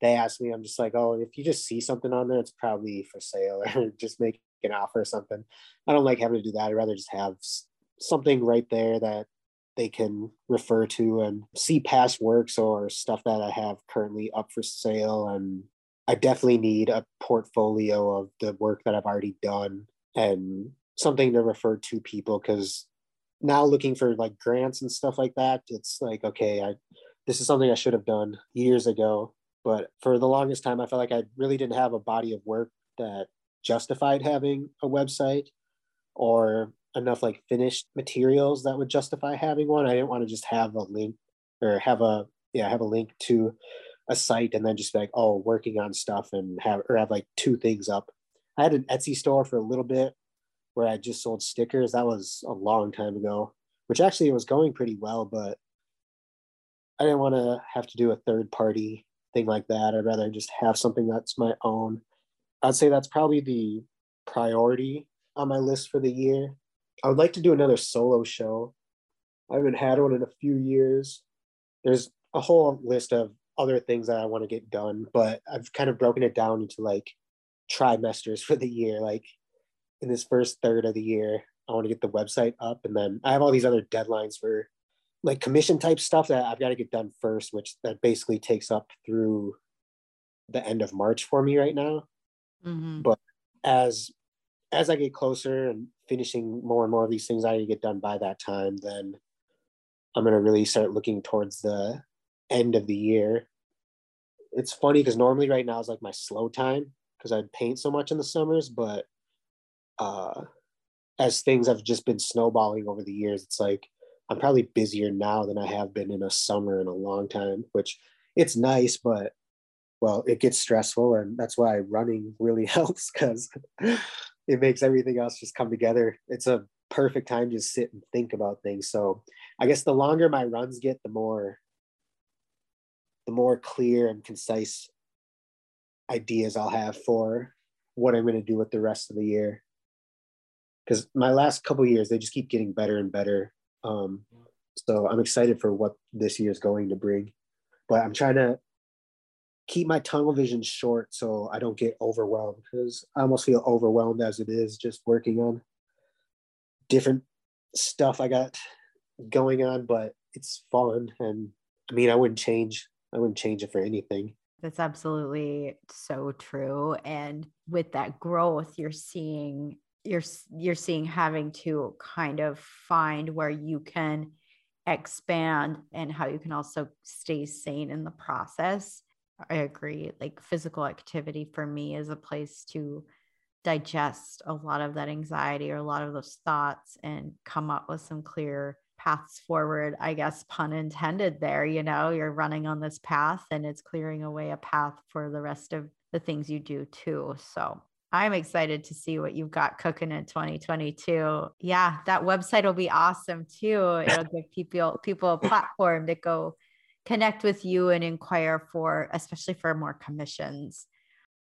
they 0.00 0.14
ask 0.14 0.40
me, 0.40 0.50
I'm 0.50 0.62
just 0.62 0.78
like, 0.78 0.94
oh, 0.94 1.14
if 1.14 1.36
you 1.36 1.44
just 1.44 1.66
see 1.66 1.80
something 1.80 2.12
on 2.12 2.28
there, 2.28 2.38
it's 2.38 2.52
probably 2.52 3.08
for 3.10 3.20
sale 3.20 3.62
or 3.74 3.92
just 3.98 4.20
make 4.20 4.40
an 4.62 4.72
offer 4.72 5.00
or 5.00 5.04
something. 5.04 5.44
I 5.86 5.92
don't 5.92 6.04
like 6.04 6.18
having 6.18 6.36
to 6.36 6.42
do 6.42 6.52
that. 6.52 6.68
I'd 6.68 6.74
rather 6.74 6.94
just 6.94 7.12
have 7.12 7.34
something 8.00 8.44
right 8.44 8.66
there 8.70 8.98
that 9.00 9.26
they 9.76 9.88
can 9.88 10.30
refer 10.48 10.86
to 10.86 11.20
and 11.20 11.44
see 11.56 11.80
past 11.80 12.20
works 12.20 12.58
or 12.58 12.90
stuff 12.90 13.22
that 13.24 13.40
I 13.40 13.50
have 13.50 13.76
currently 13.88 14.30
up 14.34 14.48
for 14.52 14.62
sale 14.62 15.28
and 15.28 15.62
I 16.08 16.14
definitely 16.14 16.58
need 16.58 16.88
a 16.88 17.04
portfolio 17.20 18.18
of 18.18 18.30
the 18.40 18.54
work 18.54 18.82
that 18.84 18.94
I've 18.94 19.04
already 19.04 19.36
done 19.42 19.86
and 20.16 20.70
something 20.96 21.32
to 21.34 21.42
refer 21.42 21.76
to 21.76 22.00
people 22.00 22.40
because 22.40 22.86
now 23.40 23.64
looking 23.64 23.94
for 23.94 24.16
like 24.16 24.38
grants 24.38 24.82
and 24.82 24.90
stuff 24.90 25.18
like 25.18 25.34
that, 25.36 25.62
it's 25.68 25.98
like, 26.00 26.24
okay, 26.24 26.62
I 26.62 26.74
this 27.26 27.42
is 27.42 27.46
something 27.46 27.70
I 27.70 27.74
should 27.74 27.92
have 27.92 28.06
done 28.06 28.38
years 28.54 28.86
ago. 28.86 29.34
But 29.64 29.90
for 30.00 30.18
the 30.18 30.26
longest 30.26 30.62
time, 30.62 30.80
I 30.80 30.86
felt 30.86 30.98
like 30.98 31.12
I 31.12 31.24
really 31.36 31.58
didn't 31.58 31.76
have 31.76 31.92
a 31.92 32.00
body 32.00 32.32
of 32.32 32.40
work 32.46 32.70
that 32.96 33.26
justified 33.62 34.22
having 34.22 34.70
a 34.82 34.88
website 34.88 35.48
or 36.14 36.72
enough 36.98 37.22
like 37.22 37.42
finished 37.48 37.86
materials 37.96 38.64
that 38.64 38.76
would 38.76 38.88
justify 38.88 39.36
having 39.36 39.68
one. 39.68 39.86
I 39.86 39.94
didn't 39.94 40.08
want 40.08 40.22
to 40.22 40.28
just 40.28 40.44
have 40.46 40.74
a 40.74 40.82
link 40.82 41.16
or 41.62 41.78
have 41.78 42.00
a 42.00 42.26
yeah, 42.52 42.68
have 42.68 42.80
a 42.80 42.84
link 42.84 43.10
to 43.24 43.54
a 44.08 44.16
site 44.16 44.54
and 44.54 44.64
then 44.64 44.76
just 44.76 44.92
be 44.92 45.00
like, 45.00 45.10
oh, 45.14 45.42
working 45.44 45.78
on 45.78 45.92
stuff 45.92 46.28
and 46.32 46.58
have 46.62 46.80
or 46.88 46.96
have 46.96 47.10
like 47.10 47.26
two 47.36 47.56
things 47.56 47.88
up. 47.88 48.10
I 48.56 48.62
had 48.64 48.74
an 48.74 48.84
Etsy 48.90 49.14
store 49.14 49.44
for 49.44 49.56
a 49.56 49.62
little 49.62 49.84
bit 49.84 50.14
where 50.74 50.88
I 50.88 50.96
just 50.96 51.22
sold 51.22 51.42
stickers. 51.42 51.92
That 51.92 52.06
was 52.06 52.42
a 52.46 52.52
long 52.52 52.92
time 52.92 53.16
ago, 53.16 53.52
which 53.86 54.00
actually 54.00 54.32
was 54.32 54.44
going 54.44 54.72
pretty 54.72 54.96
well, 54.98 55.24
but 55.24 55.58
I 56.98 57.04
didn't 57.04 57.20
want 57.20 57.34
to 57.34 57.62
have 57.74 57.86
to 57.86 57.96
do 57.96 58.10
a 58.10 58.16
third 58.16 58.50
party 58.50 59.06
thing 59.34 59.46
like 59.46 59.66
that. 59.68 59.94
I'd 59.96 60.04
rather 60.04 60.30
just 60.30 60.50
have 60.60 60.76
something 60.76 61.06
that's 61.06 61.38
my 61.38 61.52
own. 61.62 62.00
I'd 62.62 62.74
say 62.74 62.88
that's 62.88 63.08
probably 63.08 63.40
the 63.40 63.84
priority 64.26 65.06
on 65.36 65.48
my 65.48 65.58
list 65.58 65.90
for 65.90 66.00
the 66.00 66.10
year. 66.10 66.54
I 67.04 67.08
would 67.08 67.18
like 67.18 67.32
to 67.34 67.40
do 67.40 67.52
another 67.52 67.76
solo 67.76 68.24
show. 68.24 68.74
I 69.50 69.56
haven't 69.56 69.76
had 69.76 70.00
one 70.00 70.14
in 70.14 70.22
a 70.22 70.30
few 70.40 70.56
years. 70.56 71.22
There's 71.84 72.10
a 72.34 72.40
whole 72.40 72.80
list 72.82 73.12
of 73.12 73.32
other 73.56 73.80
things 73.80 74.06
that 74.06 74.18
I 74.18 74.26
want 74.26 74.44
to 74.44 74.48
get 74.48 74.70
done, 74.70 75.06
but 75.12 75.40
I've 75.52 75.72
kind 75.72 75.90
of 75.90 75.98
broken 75.98 76.22
it 76.22 76.34
down 76.34 76.62
into 76.62 76.82
like 76.82 77.10
trimesters 77.70 78.40
for 78.44 78.56
the 78.56 78.68
year. 78.68 79.00
Like 79.00 79.24
in 80.00 80.08
this 80.08 80.24
first 80.24 80.58
third 80.62 80.84
of 80.84 80.94
the 80.94 81.02
year, 81.02 81.42
I 81.68 81.72
want 81.72 81.84
to 81.84 81.88
get 81.88 82.00
the 82.00 82.08
website 82.08 82.54
up, 82.60 82.80
and 82.84 82.96
then 82.96 83.20
I 83.24 83.32
have 83.32 83.42
all 83.42 83.50
these 83.50 83.66
other 83.66 83.82
deadlines 83.82 84.38
for 84.38 84.68
like 85.22 85.40
commission 85.40 85.78
type 85.78 86.00
stuff 86.00 86.28
that 86.28 86.44
I've 86.44 86.60
got 86.60 86.68
to 86.68 86.76
get 86.76 86.90
done 86.90 87.10
first, 87.20 87.52
which 87.52 87.74
that 87.82 88.00
basically 88.00 88.38
takes 88.38 88.70
up 88.70 88.90
through 89.04 89.56
the 90.48 90.64
end 90.64 90.80
of 90.80 90.94
March 90.94 91.24
for 91.24 91.42
me 91.42 91.58
right 91.58 91.74
now. 91.74 92.04
Mm-hmm. 92.64 93.02
But 93.02 93.18
as 93.64 94.10
as 94.72 94.90
I 94.90 94.96
get 94.96 95.14
closer 95.14 95.70
and 95.70 95.88
finishing 96.08 96.60
more 96.64 96.84
and 96.84 96.90
more 96.90 97.04
of 97.04 97.10
these 97.10 97.26
things 97.26 97.44
I 97.44 97.56
need 97.56 97.66
to 97.66 97.66
get 97.66 97.82
done 97.82 98.00
by 98.00 98.18
that 98.18 98.40
time, 98.40 98.76
then 98.78 99.14
I'm 100.16 100.24
gonna 100.24 100.40
really 100.40 100.64
start 100.64 100.92
looking 100.92 101.22
towards 101.22 101.60
the 101.60 102.02
end 102.50 102.74
of 102.74 102.86
the 102.86 102.96
year. 102.96 103.48
It's 104.52 104.72
funny 104.72 105.00
because 105.00 105.16
normally 105.16 105.48
right 105.48 105.66
now 105.66 105.80
is 105.80 105.88
like 105.88 106.02
my 106.02 106.10
slow 106.10 106.48
time 106.48 106.92
because 107.18 107.32
I 107.32 107.42
paint 107.52 107.78
so 107.78 107.90
much 107.90 108.10
in 108.10 108.18
the 108.18 108.24
summers, 108.24 108.68
but 108.68 109.04
uh, 109.98 110.42
as 111.18 111.42
things 111.42 111.66
have 111.66 111.82
just 111.82 112.06
been 112.06 112.18
snowballing 112.18 112.88
over 112.88 113.02
the 113.02 113.12
years, 113.12 113.42
it's 113.42 113.60
like 113.60 113.88
I'm 114.30 114.38
probably 114.38 114.70
busier 114.74 115.10
now 115.10 115.44
than 115.44 115.58
I 115.58 115.66
have 115.66 115.94
been 115.94 116.12
in 116.12 116.22
a 116.22 116.30
summer 116.30 116.80
in 116.80 116.86
a 116.86 116.94
long 116.94 117.28
time, 117.28 117.64
which 117.72 117.98
it's 118.36 118.56
nice, 118.56 118.96
but 118.96 119.32
well, 120.00 120.22
it 120.26 120.40
gets 120.40 120.58
stressful, 120.58 121.16
and 121.16 121.36
that's 121.36 121.58
why 121.58 121.78
running 121.78 122.34
really 122.38 122.66
helps 122.66 123.10
because 123.10 123.50
it 124.48 124.60
makes 124.60 124.82
everything 124.82 125.18
else 125.18 125.38
just 125.38 125.54
come 125.54 125.70
together. 125.70 126.18
It's 126.26 126.46
a 126.46 126.64
perfect 126.90 127.28
time 127.28 127.50
to 127.50 127.60
sit 127.60 127.92
and 127.92 128.02
think 128.12 128.32
about 128.32 128.62
things. 128.62 128.90
So 128.90 129.22
I 129.60 129.66
guess 129.66 129.84
the 129.84 129.92
longer 129.92 130.28
my 130.28 130.44
runs 130.44 130.78
get, 130.80 131.00
the 131.04 131.10
more 131.10 131.58
the 133.26 133.32
more 133.32 133.58
clear 133.58 134.08
and 134.08 134.24
concise 134.24 134.88
ideas 136.10 136.56
I'll 136.56 136.70
have 136.70 136.96
for 136.96 137.54
what 137.94 138.14
I'm 138.14 138.22
going 138.22 138.36
to 138.36 138.42
do 138.42 138.56
with 138.56 138.70
the 138.70 138.80
rest 138.80 139.10
of 139.10 139.16
the 139.16 139.24
year. 139.24 139.62
Because 140.86 141.06
my 141.14 141.30
last 141.30 141.62
couple 141.62 141.84
years, 141.84 142.08
they 142.08 142.16
just 142.16 142.32
keep 142.32 142.48
getting 142.48 142.72
better 142.72 142.96
and 142.96 143.12
better. 143.12 143.52
Um, 143.84 144.22
so 144.78 145.06
I'm 145.06 145.20
excited 145.20 145.60
for 145.60 145.74
what 145.74 145.92
this 146.14 146.40
year 146.40 146.50
is 146.50 146.58
going 146.58 146.88
to 146.88 146.96
bring. 146.96 147.32
But 147.86 148.02
I'm 148.02 148.14
trying 148.14 148.36
to 148.36 148.58
keep 149.68 149.86
my 149.86 150.00
tunnel 150.00 150.32
vision 150.32 150.62
short 150.62 151.14
so 151.14 151.48
I 151.52 151.58
don't 151.58 151.76
get 151.76 151.96
overwhelmed 152.00 152.62
because 152.64 153.04
I 153.14 153.20
almost 153.20 153.44
feel 153.44 153.62
overwhelmed 153.66 154.22
as 154.22 154.40
it 154.40 154.48
is 154.48 154.78
just 154.78 155.02
working 155.06 155.38
on 155.38 155.60
different 156.88 157.22
stuff 157.74 158.20
I 158.20 158.28
got 158.28 158.58
going 159.28 159.62
on, 159.62 159.84
but 159.84 160.14
it's 160.34 160.64
fun. 160.72 161.10
And 161.20 161.50
I 161.90 161.94
mean, 161.94 162.10
I 162.10 162.14
wouldn't 162.14 162.38
change 162.38 162.88
I 163.14 163.18
wouldn't 163.18 163.38
change 163.38 163.62
it 163.62 163.72
for 163.72 163.80
anything. 163.80 164.34
That's 164.60 164.80
absolutely 164.80 165.78
so 165.90 166.32
true. 166.32 166.94
And 167.04 167.46
with 167.68 167.92
that 167.92 168.18
growth, 168.18 168.74
you're 168.78 168.90
seeing 168.90 169.76
you're 170.04 170.22
you're 170.50 170.74
seeing 170.74 171.04
having 171.04 171.52
to 171.52 171.94
kind 171.98 172.40
of 172.40 172.58
find 172.58 173.28
where 173.30 173.50
you 173.50 173.80
can 173.80 174.32
expand 174.86 175.78
and 175.92 176.10
how 176.10 176.26
you 176.26 176.38
can 176.38 176.52
also 176.52 176.88
stay 177.02 177.44
sane 177.44 177.90
in 177.90 178.04
the 178.04 178.10
process. 178.10 179.02
I 179.50 179.56
agree. 179.56 180.12
Like 180.20 180.40
physical 180.42 180.86
activity 180.86 181.48
for 181.52 181.66
me 181.66 181.96
is 181.96 182.08
a 182.08 182.16
place 182.16 182.64
to 182.70 183.04
digest 183.64 184.42
a 184.46 184.54
lot 184.54 184.80
of 184.80 184.94
that 184.94 185.08
anxiety 185.08 185.70
or 185.70 185.76
a 185.76 185.82
lot 185.82 186.02
of 186.02 186.12
those 186.12 186.38
thoughts 186.44 186.96
and 187.02 187.32
come 187.44 187.70
up 187.70 187.86
with 187.88 188.00
some 188.00 188.22
clear 188.22 188.78
paths 188.98 189.40
forward 189.46 189.94
i 190.00 190.12
guess 190.12 190.44
pun 190.48 190.72
intended 190.72 191.40
there 191.40 191.64
you 191.64 191.82
know 191.82 192.10
you're 192.10 192.32
running 192.32 192.66
on 192.66 192.80
this 192.80 192.98
path 192.98 193.44
and 193.50 193.64
it's 193.64 193.82
clearing 193.82 194.22
away 194.24 194.50
a 194.50 194.56
path 194.56 194.94
for 195.08 195.30
the 195.30 195.40
rest 195.40 195.72
of 195.72 195.88
the 196.12 196.18
things 196.18 196.48
you 196.50 196.58
do 196.58 196.84
too 196.86 197.34
so 197.38 197.80
i'm 198.10 198.32
excited 198.32 198.82
to 198.82 198.94
see 198.94 199.18
what 199.18 199.34
you've 199.34 199.50
got 199.50 199.78
cooking 199.78 200.10
in 200.10 200.24
2022 200.24 201.46
yeah 201.60 201.98
that 202.06 202.22
website 202.22 202.64
will 202.64 202.72
be 202.72 202.90
awesome 202.90 203.46
too 203.60 204.02
it'll 204.06 204.24
give 204.34 204.50
people 204.52 204.98
people 205.02 205.30
a 205.30 205.38
platform 205.38 206.06
to 206.06 206.14
go 206.14 206.56
connect 207.08 207.42
with 207.42 207.64
you 207.64 207.88
and 207.88 208.04
inquire 208.04 208.58
for 208.70 209.08
especially 209.12 209.54
for 209.54 209.74
more 209.74 209.94
commissions 209.94 210.86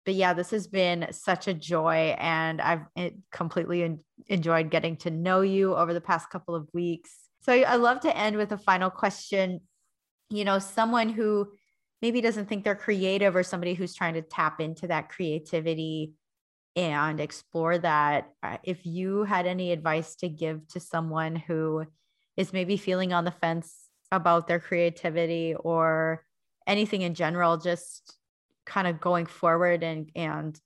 but 0.08 0.16
yeah, 0.16 0.32
this 0.32 0.52
has 0.52 0.68
been 0.68 1.08
such 1.12 1.50
a 1.50 1.54
joy, 1.54 2.16
and 2.18 2.62
I've 2.62 2.86
eh, 2.96 3.10
completely 3.30 4.00
enjoyed 4.28 4.72
getting 4.72 4.96
to 5.00 5.12
know 5.12 5.42
you 5.42 5.76
over 5.76 5.94
the 5.94 6.00
past 6.00 6.30
couple 6.30 6.56
of 6.56 6.70
weeks. 6.74 7.12
So 7.42 7.52
I 7.52 7.76
love 7.76 8.00
to 8.02 8.18
end 8.18 8.38
with 8.38 8.54
a 8.54 8.58
final 8.58 8.90
question. 8.90 9.60
You 10.30 10.46
know, 10.46 10.60
someone 10.60 11.10
who 11.10 11.52
maybe 12.02 12.22
doesn't 12.22 12.48
think 12.48 12.64
they're 12.64 12.74
creative 12.74 13.36
or 13.36 13.44
somebody 13.44 13.74
who's 13.74 13.94
trying 13.94 14.14
to 14.14 14.22
tap 14.22 14.62
into 14.62 14.88
that 14.88 15.10
creativity 15.10 16.14
and 16.78 17.20
explore 17.20 17.78
that. 17.78 18.30
Uh, 18.42 18.60
if 18.64 18.86
you 18.86 19.26
had 19.26 19.46
any 19.46 19.74
advice 19.74 20.16
to 20.18 20.30
give 20.30 20.66
to 20.70 20.80
someone 20.80 21.36
who 21.36 21.86
is 22.38 22.54
maybe 22.54 22.78
feeling 22.78 23.12
on 23.12 23.26
the 23.26 23.32
fence 23.32 23.87
about 24.12 24.48
their 24.48 24.60
creativity 24.60 25.56
or 25.56 26.24
anything 26.66 27.02
in 27.02 27.14
general, 27.14 27.58
just 27.58 28.18
kind 28.66 28.88
of 28.88 29.00
going 29.00 29.26
forward 29.26 29.84
and 29.84 30.12
and 30.16 30.60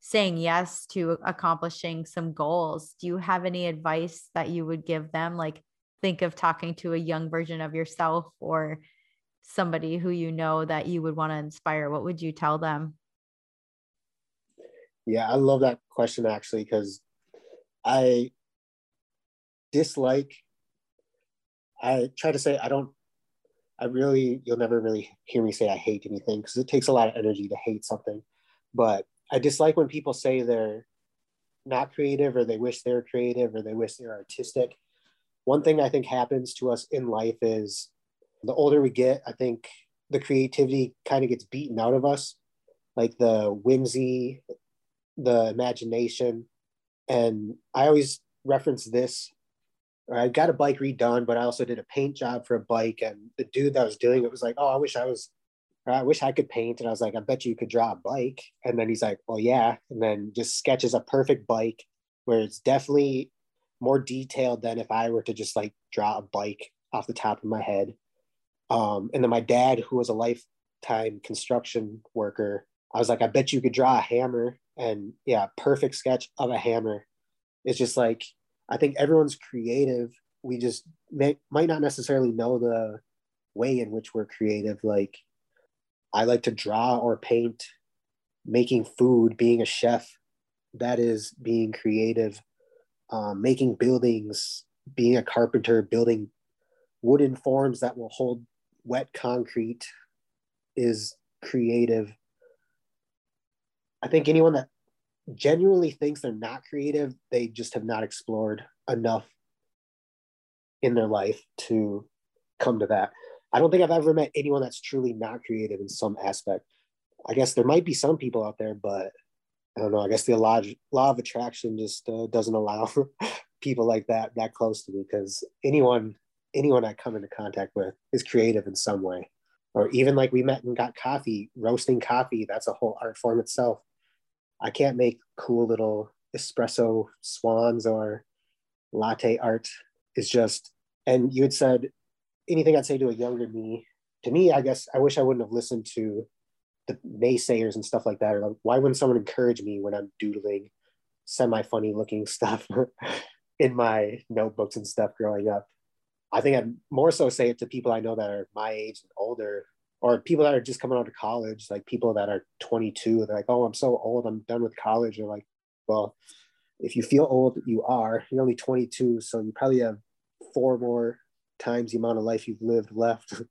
saying 0.00 0.36
yes 0.36 0.86
to 0.86 1.18
accomplishing 1.24 2.06
some 2.06 2.32
goals. 2.32 2.94
Do 3.00 3.06
you 3.08 3.16
have 3.18 3.44
any 3.44 3.66
advice 3.66 4.30
that 4.34 4.48
you 4.48 4.64
would 4.64 4.86
give 4.86 5.10
them? 5.12 5.36
Like 5.36 5.62
think 6.00 6.22
of 6.22 6.34
talking 6.34 6.74
to 6.76 6.94
a 6.94 6.96
young 6.96 7.30
version 7.30 7.60
of 7.60 7.74
yourself 7.74 8.26
or 8.38 8.80
somebody 9.42 9.96
who 9.96 10.10
you 10.10 10.30
know 10.30 10.64
that 10.64 10.86
you 10.86 11.02
would 11.02 11.16
want 11.16 11.32
to 11.32 11.36
inspire. 11.36 11.90
What 11.90 12.04
would 12.04 12.22
you 12.22 12.32
tell 12.32 12.58
them? 12.58 12.94
Yeah 15.06 15.26
i 15.26 15.36
love 15.36 15.60
that 15.62 15.78
question 15.88 16.26
actually 16.26 16.64
because 16.64 17.00
i 17.82 18.30
dislike 19.72 20.34
i 21.82 22.10
try 22.16 22.32
to 22.32 22.38
say 22.38 22.58
i 22.58 22.68
don't 22.68 22.90
I 23.78 23.84
really, 23.84 24.40
you'll 24.44 24.56
never 24.56 24.80
really 24.80 25.16
hear 25.24 25.42
me 25.42 25.52
say 25.52 25.68
I 25.68 25.76
hate 25.76 26.04
anything 26.04 26.40
because 26.40 26.56
it 26.56 26.66
takes 26.66 26.88
a 26.88 26.92
lot 26.92 27.08
of 27.08 27.14
energy 27.16 27.48
to 27.48 27.56
hate 27.64 27.84
something. 27.84 28.22
But 28.74 29.06
I 29.30 29.38
dislike 29.38 29.76
when 29.76 29.86
people 29.86 30.12
say 30.12 30.42
they're 30.42 30.86
not 31.64 31.94
creative 31.94 32.34
or 32.34 32.44
they 32.44 32.56
wish 32.56 32.82
they're 32.82 33.02
creative 33.08 33.54
or 33.54 33.62
they 33.62 33.74
wish 33.74 33.96
they're 33.96 34.16
artistic. 34.16 34.76
One 35.44 35.62
thing 35.62 35.80
I 35.80 35.88
think 35.88 36.06
happens 36.06 36.54
to 36.54 36.70
us 36.70 36.86
in 36.90 37.06
life 37.06 37.36
is 37.40 37.88
the 38.42 38.52
older 38.52 38.80
we 38.80 38.90
get, 38.90 39.22
I 39.26 39.32
think 39.32 39.68
the 40.10 40.20
creativity 40.20 40.94
kind 41.08 41.22
of 41.22 41.30
gets 41.30 41.44
beaten 41.44 41.78
out 41.78 41.94
of 41.94 42.04
us, 42.04 42.34
like 42.96 43.16
the 43.18 43.50
whimsy, 43.50 44.42
the 45.16 45.50
imagination. 45.50 46.46
And 47.08 47.54
I 47.74 47.86
always 47.86 48.20
reference 48.44 48.84
this 48.86 49.30
I 50.12 50.28
got 50.28 50.50
a 50.50 50.54
bike 50.54 50.78
redone, 50.78 51.26
but 51.26 51.36
I 51.36 51.42
also 51.42 51.64
did 51.64 51.78
a 51.78 51.84
paint 51.84 52.16
job 52.16 52.46
for 52.46 52.56
a 52.56 52.60
bike. 52.60 53.00
And 53.02 53.30
the 53.36 53.44
dude 53.44 53.74
that 53.74 53.84
was 53.84 53.96
doing 53.96 54.24
it 54.24 54.30
was 54.30 54.42
like, 54.42 54.54
"Oh, 54.58 54.68
I 54.68 54.76
wish 54.76 54.96
I 54.96 55.04
was, 55.04 55.30
I 55.86 56.02
wish 56.02 56.22
I 56.22 56.32
could 56.32 56.48
paint." 56.48 56.80
And 56.80 56.88
I 56.88 56.90
was 56.90 57.00
like, 57.00 57.14
"I 57.14 57.20
bet 57.20 57.44
you 57.44 57.50
you 57.50 57.56
could 57.56 57.68
draw 57.68 57.92
a 57.92 57.96
bike." 57.96 58.42
And 58.64 58.78
then 58.78 58.88
he's 58.88 59.02
like, 59.02 59.18
"Well, 59.26 59.38
yeah," 59.38 59.76
and 59.90 60.02
then 60.02 60.32
just 60.34 60.58
sketches 60.58 60.94
a 60.94 61.00
perfect 61.00 61.46
bike 61.46 61.84
where 62.24 62.40
it's 62.40 62.60
definitely 62.60 63.30
more 63.80 63.98
detailed 63.98 64.62
than 64.62 64.78
if 64.78 64.90
I 64.90 65.10
were 65.10 65.22
to 65.22 65.34
just 65.34 65.56
like 65.56 65.74
draw 65.92 66.18
a 66.18 66.22
bike 66.22 66.70
off 66.92 67.06
the 67.06 67.12
top 67.14 67.38
of 67.38 67.44
my 67.44 67.62
head. 67.62 67.94
Um, 68.70 69.10
and 69.14 69.22
then 69.22 69.30
my 69.30 69.40
dad, 69.40 69.80
who 69.80 69.96
was 69.96 70.08
a 70.08 70.14
lifetime 70.14 71.20
construction 71.24 72.02
worker, 72.14 72.66
I 72.94 72.98
was 72.98 73.08
like, 73.08 73.22
"I 73.22 73.28
bet 73.28 73.52
you 73.52 73.60
could 73.60 73.72
draw 73.72 73.98
a 73.98 74.00
hammer." 74.00 74.58
And 74.76 75.14
yeah, 75.26 75.48
perfect 75.56 75.96
sketch 75.96 76.30
of 76.38 76.50
a 76.50 76.58
hammer. 76.58 77.06
It's 77.64 77.78
just 77.78 77.96
like 77.96 78.24
I 78.68 78.76
think 78.76 78.96
everyone's 78.98 79.36
creative. 79.36 80.12
We 80.42 80.58
just 80.58 80.84
may, 81.10 81.38
might 81.50 81.68
not 81.68 81.80
necessarily 81.80 82.30
know 82.30 82.58
the 82.58 83.00
way 83.54 83.78
in 83.78 83.90
which 83.90 84.14
we're 84.14 84.26
creative. 84.26 84.78
Like 84.82 85.18
I 86.12 86.24
like 86.24 86.42
to 86.44 86.50
draw 86.50 86.98
or 86.98 87.16
paint, 87.16 87.64
making 88.46 88.84
food, 88.84 89.36
being 89.36 89.62
a 89.62 89.66
chef. 89.66 90.08
That 90.74 90.98
is 90.98 91.34
being 91.42 91.72
creative. 91.72 92.40
Um, 93.10 93.40
making 93.40 93.76
buildings, 93.76 94.64
being 94.94 95.16
a 95.16 95.22
carpenter, 95.22 95.80
building 95.80 96.30
wooden 97.00 97.36
forms 97.36 97.80
that 97.80 97.96
will 97.96 98.10
hold 98.10 98.44
wet 98.84 99.12
concrete 99.14 99.86
is 100.76 101.16
creative. 101.42 102.12
I 104.02 104.08
think 104.08 104.28
anyone 104.28 104.52
that 104.54 104.68
genuinely 105.34 105.90
thinks 105.90 106.20
they're 106.20 106.32
not 106.32 106.64
creative, 106.68 107.14
they 107.30 107.48
just 107.48 107.74
have 107.74 107.84
not 107.84 108.02
explored 108.02 108.64
enough 108.88 109.26
in 110.82 110.94
their 110.94 111.06
life 111.06 111.40
to 111.58 112.06
come 112.58 112.78
to 112.80 112.86
that. 112.86 113.10
I 113.52 113.58
don't 113.58 113.70
think 113.70 113.82
I've 113.82 113.90
ever 113.90 114.14
met 114.14 114.30
anyone 114.34 114.62
that's 114.62 114.80
truly 114.80 115.12
not 115.12 115.42
creative 115.44 115.80
in 115.80 115.88
some 115.88 116.16
aspect. 116.22 116.64
I 117.28 117.34
guess 117.34 117.54
there 117.54 117.64
might 117.64 117.84
be 117.84 117.94
some 117.94 118.16
people 118.16 118.44
out 118.44 118.58
there, 118.58 118.74
but 118.74 119.12
I 119.76 119.80
don't 119.80 119.92
know. 119.92 120.00
I 120.00 120.08
guess 120.08 120.24
the 120.24 120.36
law, 120.36 120.60
law 120.92 121.10
of 121.10 121.18
attraction 121.18 121.78
just 121.78 122.08
uh, 122.08 122.26
doesn't 122.26 122.54
allow 122.54 122.90
people 123.60 123.86
like 123.86 124.06
that 124.08 124.32
that 124.36 124.54
close 124.54 124.84
to 124.84 124.92
me 124.92 125.04
because 125.10 125.44
anyone 125.64 126.14
anyone 126.54 126.84
I 126.84 126.94
come 126.94 127.16
into 127.16 127.28
contact 127.28 127.72
with 127.74 127.94
is 128.12 128.22
creative 128.22 128.66
in 128.66 128.74
some 128.74 129.02
way. 129.02 129.30
Or 129.74 129.90
even 129.90 130.16
like 130.16 130.32
we 130.32 130.42
met 130.42 130.64
and 130.64 130.76
got 130.76 130.96
coffee, 130.96 131.50
roasting 131.56 132.00
coffee, 132.00 132.46
that's 132.48 132.68
a 132.68 132.72
whole 132.72 132.96
art 133.00 133.18
form 133.18 133.38
itself. 133.38 133.80
I 134.60 134.70
can't 134.70 134.96
make 134.96 135.18
cool 135.36 135.66
little 135.66 136.12
espresso 136.36 137.06
swans 137.20 137.86
or 137.86 138.24
latte 138.92 139.38
art. 139.38 139.68
It's 140.14 140.28
just, 140.28 140.72
and 141.06 141.32
you 141.32 141.42
had 141.42 141.52
said 141.52 141.90
anything 142.48 142.76
I'd 142.76 142.86
say 142.86 142.98
to 142.98 143.08
a 143.08 143.14
younger 143.14 143.48
me. 143.48 143.86
To 144.24 144.30
me, 144.30 144.50
I 144.52 144.62
guess 144.62 144.88
I 144.92 144.98
wish 144.98 145.16
I 145.16 145.22
wouldn't 145.22 145.44
have 145.44 145.52
listened 145.52 145.86
to 145.94 146.26
the 146.88 146.98
naysayers 147.06 147.76
and 147.76 147.84
stuff 147.84 148.04
like 148.04 148.18
that. 148.18 148.34
Or 148.34 148.40
like, 148.40 148.56
why 148.62 148.78
wouldn't 148.78 148.96
someone 148.96 149.18
encourage 149.18 149.62
me 149.62 149.80
when 149.80 149.94
I'm 149.94 150.10
doodling 150.18 150.70
semi 151.24 151.62
funny 151.62 151.92
looking 151.94 152.26
stuff 152.26 152.66
in 153.58 153.76
my 153.76 154.22
notebooks 154.28 154.76
and 154.76 154.86
stuff 154.86 155.12
growing 155.16 155.48
up? 155.48 155.68
I 156.32 156.40
think 156.40 156.56
I'd 156.56 156.74
more 156.90 157.10
so 157.10 157.28
say 157.28 157.48
it 157.50 157.58
to 157.58 157.66
people 157.66 157.92
I 157.92 158.00
know 158.00 158.16
that 158.16 158.30
are 158.30 158.48
my 158.54 158.72
age 158.72 159.00
and 159.02 159.10
older 159.16 159.66
or 160.00 160.20
people 160.20 160.44
that 160.44 160.54
are 160.54 160.60
just 160.60 160.80
coming 160.80 160.96
out 160.96 161.08
of 161.08 161.14
college, 161.14 161.66
like 161.70 161.86
people 161.86 162.14
that 162.14 162.28
are 162.28 162.46
22, 162.60 163.26
they're 163.26 163.36
like, 163.36 163.46
oh, 163.48 163.64
I'm 163.64 163.74
so 163.74 164.00
old, 164.02 164.26
I'm 164.26 164.40
done 164.40 164.62
with 164.62 164.76
college. 164.76 165.16
They're 165.16 165.26
like, 165.26 165.46
well, 165.88 166.16
if 166.78 166.94
you 166.94 167.02
feel 167.02 167.26
old, 167.28 167.58
you 167.66 167.82
are. 167.82 168.24
You're 168.30 168.40
only 168.40 168.54
22, 168.54 169.20
so 169.20 169.40
you 169.40 169.52
probably 169.54 169.80
have 169.80 169.98
four 170.54 170.78
more 170.78 171.18
times 171.58 171.90
the 171.90 171.98
amount 171.98 172.18
of 172.18 172.24
life 172.24 172.46
you've 172.46 172.62
lived 172.62 172.90
left. 172.92 173.42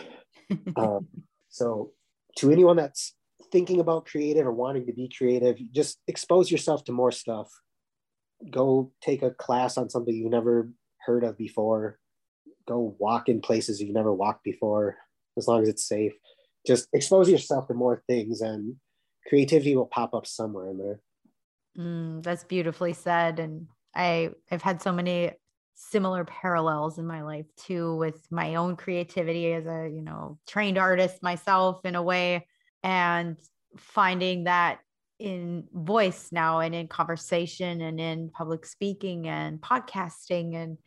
um, 0.76 1.08
so, 1.48 1.92
to 2.38 2.50
anyone 2.50 2.76
that's 2.76 3.14
thinking 3.50 3.80
about 3.80 4.04
creative 4.04 4.46
or 4.46 4.52
wanting 4.52 4.84
to 4.86 4.92
be 4.92 5.08
creative, 5.08 5.58
just 5.72 5.98
expose 6.06 6.50
yourself 6.50 6.84
to 6.84 6.92
more 6.92 7.12
stuff. 7.12 7.48
Go 8.50 8.92
take 9.00 9.22
a 9.22 9.30
class 9.30 9.78
on 9.78 9.88
something 9.88 10.14
you've 10.14 10.30
never 10.30 10.70
heard 10.98 11.24
of 11.24 11.38
before. 11.38 11.98
Go 12.68 12.94
walk 12.98 13.30
in 13.30 13.40
places 13.40 13.80
you've 13.80 13.94
never 13.94 14.12
walked 14.12 14.44
before 14.44 14.98
as 15.36 15.48
long 15.48 15.62
as 15.62 15.68
it's 15.68 15.86
safe. 15.86 16.12
Just 16.66 16.88
expose 16.92 17.30
yourself 17.30 17.68
to 17.68 17.74
more 17.74 18.02
things 18.08 18.40
and 18.40 18.76
creativity 19.28 19.76
will 19.76 19.86
pop 19.86 20.14
up 20.14 20.26
somewhere 20.26 20.70
in 20.70 20.78
there. 20.78 21.00
Mm, 21.78 22.22
that's 22.22 22.44
beautifully 22.44 22.92
said. 22.92 23.38
And 23.38 23.66
I, 23.94 24.30
I've 24.50 24.62
had 24.62 24.82
so 24.82 24.92
many 24.92 25.32
similar 25.74 26.24
parallels 26.24 26.98
in 26.98 27.06
my 27.06 27.22
life 27.22 27.46
too 27.56 27.96
with 27.96 28.26
my 28.30 28.54
own 28.54 28.76
creativity 28.76 29.52
as 29.52 29.66
a, 29.66 29.88
you 29.92 30.02
know, 30.02 30.38
trained 30.46 30.78
artist 30.78 31.22
myself 31.22 31.84
in 31.84 31.94
a 31.94 32.02
way 32.02 32.46
and 32.82 33.36
finding 33.76 34.44
that 34.44 34.80
in 35.18 35.64
voice 35.72 36.28
now 36.32 36.60
and 36.60 36.74
in 36.74 36.88
conversation 36.88 37.80
and 37.80 38.00
in 38.00 38.30
public 38.30 38.64
speaking 38.64 39.28
and 39.28 39.60
podcasting 39.60 40.54
and 40.54 40.78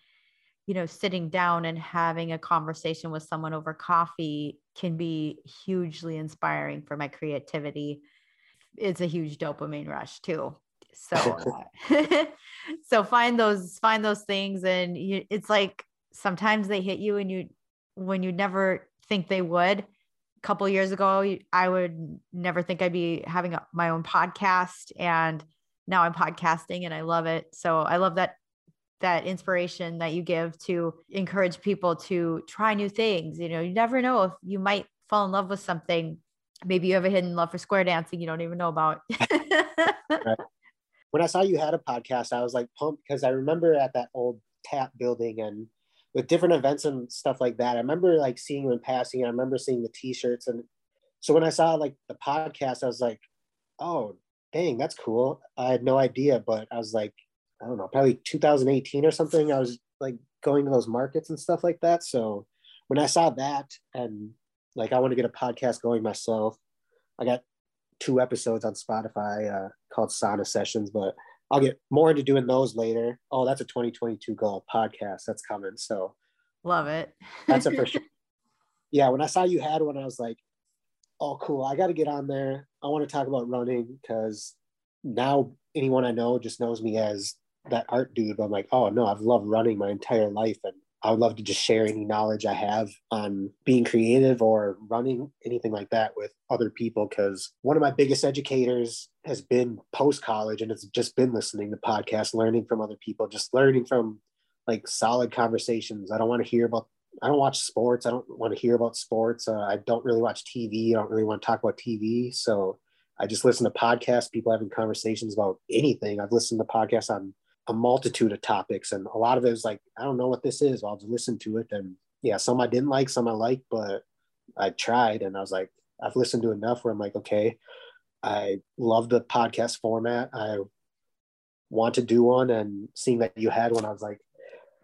you 0.70 0.76
know, 0.76 0.86
sitting 0.86 1.30
down 1.30 1.66
and 1.66 1.80
having 1.80 2.32
a 2.32 2.38
conversation 2.38 3.10
with 3.10 3.24
someone 3.24 3.56
over 3.56 3.74
coffee 3.74 4.60
can 4.78 4.98
be 4.98 5.40
hugely 5.66 6.16
inspiring 6.16 6.84
for 6.84 6.96
my 6.96 7.08
creativity. 7.08 8.04
It's 8.78 9.02
a 9.02 9.08
huge 9.08 9.40
dopamine 9.40 9.88
rush 9.88 10.20
too. 10.20 10.56
So, 10.94 11.66
uh, 11.90 12.26
so 12.86 13.04
find 13.04 13.40
those, 13.40 13.80
find 13.80 14.06
those 14.06 14.22
things. 14.26 14.64
And 14.64 14.96
you, 14.96 15.26
it's 15.32 15.50
like, 15.50 15.84
sometimes 16.14 16.68
they 16.68 16.82
hit 16.82 17.00
you 17.00 17.18
and 17.18 17.32
you, 17.32 17.50
when 17.96 18.22
you 18.22 18.32
never 18.32 18.88
think 19.08 19.28
they 19.28 19.42
would, 19.42 19.80
a 19.80 19.86
couple 20.44 20.70
years 20.70 20.92
ago, 20.92 21.36
I 21.52 21.68
would 21.68 22.20
never 22.32 22.62
think 22.62 22.84
I'd 22.84 22.94
be 22.94 23.24
having 23.26 23.56
a, 23.56 23.66
my 23.74 23.90
own 23.90 24.04
podcast. 24.04 24.92
And 25.00 25.44
now 25.88 26.04
I'm 26.04 26.14
podcasting 26.14 26.86
and 26.86 26.94
I 26.94 27.02
love 27.02 27.26
it. 27.26 27.48
So 27.54 27.80
I 27.80 27.98
love 27.98 28.18
that 28.18 28.36
that 29.02 29.26
inspiration 29.26 30.00
that 30.00 30.14
you 30.14 30.22
give 30.22 30.58
to 30.60 30.94
encourage 31.10 31.62
people 31.62 31.96
to 31.96 32.44
try 32.48 32.74
new 32.74 32.90
things. 32.90 33.40
You 33.40 33.50
know, 33.50 33.62
you 33.62 33.74
never 33.74 34.02
know 34.02 34.24
if 34.24 34.34
you 34.44 34.60
might 34.60 34.86
fall 35.10 35.26
in 35.26 35.32
love 35.32 35.50
with 35.50 35.60
something. 35.60 36.18
Maybe 36.66 36.88
you 36.88 36.96
have 36.96 37.06
a 37.06 37.10
hidden 37.10 37.36
love 37.36 37.52
for 37.52 37.58
square 37.58 37.84
dancing 37.84 38.20
you 38.20 38.28
don't 38.28 38.42
even 38.42 38.58
know 38.58 38.68
about. 38.68 39.02
right. 39.32 40.38
When 41.12 41.24
I 41.24 41.28
saw 41.28 41.42
you 41.42 41.58
had 41.58 41.74
a 41.74 41.80
podcast, 41.80 42.34
I 42.34 42.44
was 42.44 42.54
like 42.54 42.68
pumped 42.78 43.04
because 43.08 43.24
I 43.24 43.30
remember 43.30 43.74
at 43.74 43.94
that 43.94 44.10
old 44.14 44.40
tap 44.64 44.92
building 44.98 45.40
and 45.40 45.68
with 46.14 46.28
different 46.28 46.56
events 46.56 46.86
and 46.86 47.12
stuff 47.12 47.40
like 47.40 47.58
that. 47.58 47.76
I 47.76 47.80
remember 47.80 48.16
like 48.18 48.38
seeing 48.38 48.64
you 48.64 48.72
in 48.72 48.80
passing. 48.80 49.24
I 49.24 49.30
remember 49.30 49.58
seeing 49.58 49.82
the 49.82 49.90
t-shirts. 49.94 50.48
And 50.48 50.64
so 51.20 51.34
when 51.34 51.44
I 51.44 51.50
saw 51.50 51.76
like 51.76 51.96
the 52.08 52.16
podcast, 52.16 52.84
I 52.84 52.88
was 52.88 53.00
like, 53.00 53.22
oh, 53.80 54.18
dang, 54.52 54.78
that's 54.78 54.96
cool. 54.96 55.42
I 55.58 55.72
had 55.72 55.84
no 55.84 55.98
idea, 55.98 56.44
but 56.46 56.68
I 56.72 56.78
was 56.78 56.94
like, 56.94 57.14
I 57.62 57.68
don't 57.68 57.78
know, 57.78 57.88
probably 57.88 58.20
2018 58.26 59.06
or 59.06 59.12
something. 59.12 59.52
I 59.52 59.60
was 59.60 59.80
like 60.00 60.16
going 60.44 60.66
to 60.66 60.72
those 60.72 60.88
markets 60.88 61.30
and 61.30 61.40
stuff 61.40 61.64
like 61.64 61.80
that. 61.82 62.04
So 62.04 62.46
when 62.88 63.00
I 63.00 63.06
saw 63.06 63.30
that 63.32 63.72
and 63.94 64.32
like 64.76 64.94
I 64.94 65.00
want 65.00 65.12
to 65.12 65.16
get 65.16 65.26
a 65.26 65.30
podcast 65.30 65.82
going 65.82 66.02
myself, 66.04 66.58
I 67.20 67.26
got 67.26 67.42
two 68.00 68.22
episodes 68.22 68.64
on 68.64 68.74
Spotify 68.74 69.54
uh, 69.54 69.70
called 69.94 70.10
Sauna 70.10 70.48
Sessions, 70.48 70.90
but 70.90 71.16
I'll 71.52 71.60
get 71.60 71.80
more 71.90 72.12
into 72.12 72.24
doing 72.24 72.48
those 72.48 72.76
later. 72.76 73.20
Oh, 73.32 73.46
that's 73.46 73.62
a 73.62 73.66
2022 73.66 74.36
goal 74.36 74.66
podcast 74.74 75.24
that's 75.28 75.42
coming. 75.42 75.74
So 75.76 76.16
love 76.64 76.88
it. 76.88 77.14
that's 77.48 77.66
a 77.66 77.72
for 77.72 77.86
sure. 77.86 78.02
Yeah, 78.92 79.10
when 79.10 79.22
I 79.22 79.28
saw 79.28 79.44
you 79.44 79.60
had 79.60 79.84
one, 79.84 79.98
I 79.98 80.04
was 80.04 80.18
like, 80.18 80.38
oh, 81.22 81.38
cool. 81.40 81.64
I 81.64 81.76
got 81.76 81.88
to 81.88 81.94
get 81.94 82.08
on 82.08 82.26
there. 82.26 82.68
I 82.84 82.88
want 82.88 83.08
to 83.08 83.12
talk 83.12 83.28
about 83.28 83.48
running 83.48 84.00
because 84.02 84.56
now 85.04 85.52
anyone 85.76 86.06
I 86.06 86.12
know 86.12 86.40
just 86.40 86.60
knows 86.60 86.82
me 86.82 86.98
as 86.98 87.36
that 87.72 87.86
art 87.90 88.14
dude. 88.14 88.38
But 88.38 88.44
I'm 88.44 88.52
like, 88.52 88.68
oh 88.72 88.90
no, 88.90 89.06
I've 89.06 89.22
loved 89.22 89.48
running 89.48 89.78
my 89.78 89.90
entire 89.90 90.30
life, 90.30 90.58
and 90.64 90.74
I 91.02 91.12
would 91.12 91.20
love 91.20 91.36
to 91.38 91.44
just 91.44 91.62
share 91.62 91.86
any 91.86 92.06
knowledge 92.06 92.46
I 92.46 92.54
have 92.54 92.90
on 93.12 93.52
being 93.66 93.86
creative 93.86 94.42
or 94.42 94.78
running 94.90 95.32
anything 95.46 95.72
like 95.72 95.90
that 95.92 96.12
with 96.16 96.34
other 96.50 96.70
people. 96.70 97.08
Because 97.08 97.54
one 97.62 97.78
of 97.78 97.82
my 97.82 97.92
biggest 97.92 98.24
educators 98.24 99.10
has 99.26 99.42
been 99.42 99.80
post 99.94 100.22
college, 100.22 100.62
and 100.62 100.72
it's 100.72 100.86
just 100.88 101.16
been 101.16 101.34
listening 101.34 101.72
to 101.72 101.78
podcasts, 101.78 102.34
learning 102.34 102.66
from 102.66 102.82
other 102.82 102.98
people, 103.04 103.28
just 103.28 103.54
learning 103.54 103.86
from 103.86 104.20
like 104.68 104.88
solid 104.88 105.32
conversations. 105.32 106.12
I 106.12 106.18
don't 106.18 106.30
want 106.30 106.44
to 106.44 106.50
hear 106.50 106.66
about. 106.66 106.88
I 107.24 107.28
don't 107.28 107.40
watch 107.40 107.60
sports. 107.60 108.06
I 108.06 108.12
don't 108.12 108.26
want 108.30 108.54
to 108.54 108.60
hear 108.60 108.76
about 108.76 108.96
sports. 108.96 109.48
Uh, 109.48 109.60
I 109.60 109.78
don't 109.88 110.06
really 110.06 110.22
watch 110.22 110.44
TV. 110.46 110.92
I 110.92 111.00
don't 111.00 111.10
really 111.10 111.24
want 111.24 111.42
to 111.42 111.46
talk 111.46 111.62
about 111.64 111.78
TV. 111.78 112.34
So 112.34 112.80
I 113.20 113.28
just 113.28 113.44
listen 113.44 113.66
to 113.66 113.78
podcasts, 113.78 114.32
people 114.32 114.52
having 114.52 114.70
conversations 114.70 115.34
about 115.34 115.58
anything. 115.70 116.22
I've 116.22 116.32
listened 116.32 116.62
to 116.62 116.66
podcasts 116.66 117.10
on 117.10 117.34
a 117.70 117.74
multitude 117.74 118.34
of 118.34 118.42
topics, 118.42 118.92
and 118.92 119.08
a 119.14 119.18
lot 119.18 119.38
of 119.38 119.46
it 119.46 119.54
is 119.54 119.64
like, 119.64 119.80
I 119.98 120.04
don't 120.04 120.18
know 120.18 120.28
what 120.28 120.44
this 120.44 120.62
is. 120.62 120.84
I'll 120.84 120.98
just 120.98 121.10
listen 121.10 121.38
to 121.40 121.58
it, 121.58 121.68
and 121.72 121.96
yeah, 122.24 122.38
some 122.38 122.60
I 122.60 122.68
didn't 122.68 122.90
like, 122.90 123.10
some 123.10 123.28
I 123.28 123.32
liked, 123.32 123.64
but 123.70 124.04
I 124.58 124.72
tried, 124.72 125.22
and 125.22 125.38
I 125.38 125.40
was 125.40 125.52
like, 125.52 125.70
I've 126.04 126.16
listened 126.16 126.44
to 126.44 126.52
enough 126.52 126.84
where 126.84 126.92
I'm 126.92 127.00
like, 127.00 127.16
okay, 127.16 127.58
I 128.24 128.62
love 128.78 129.10
the 129.10 129.22
podcast 129.22 129.80
format. 129.80 130.30
I 130.34 130.58
want 131.70 131.94
to 131.96 132.02
do 132.02 132.24
one, 132.24 132.50
and 132.50 132.90
seeing 132.96 133.20
that 133.20 133.38
you 133.38 133.52
had 133.52 133.72
one, 133.72 133.86
I 133.86 133.92
was 133.92 134.02
like, 134.02 134.20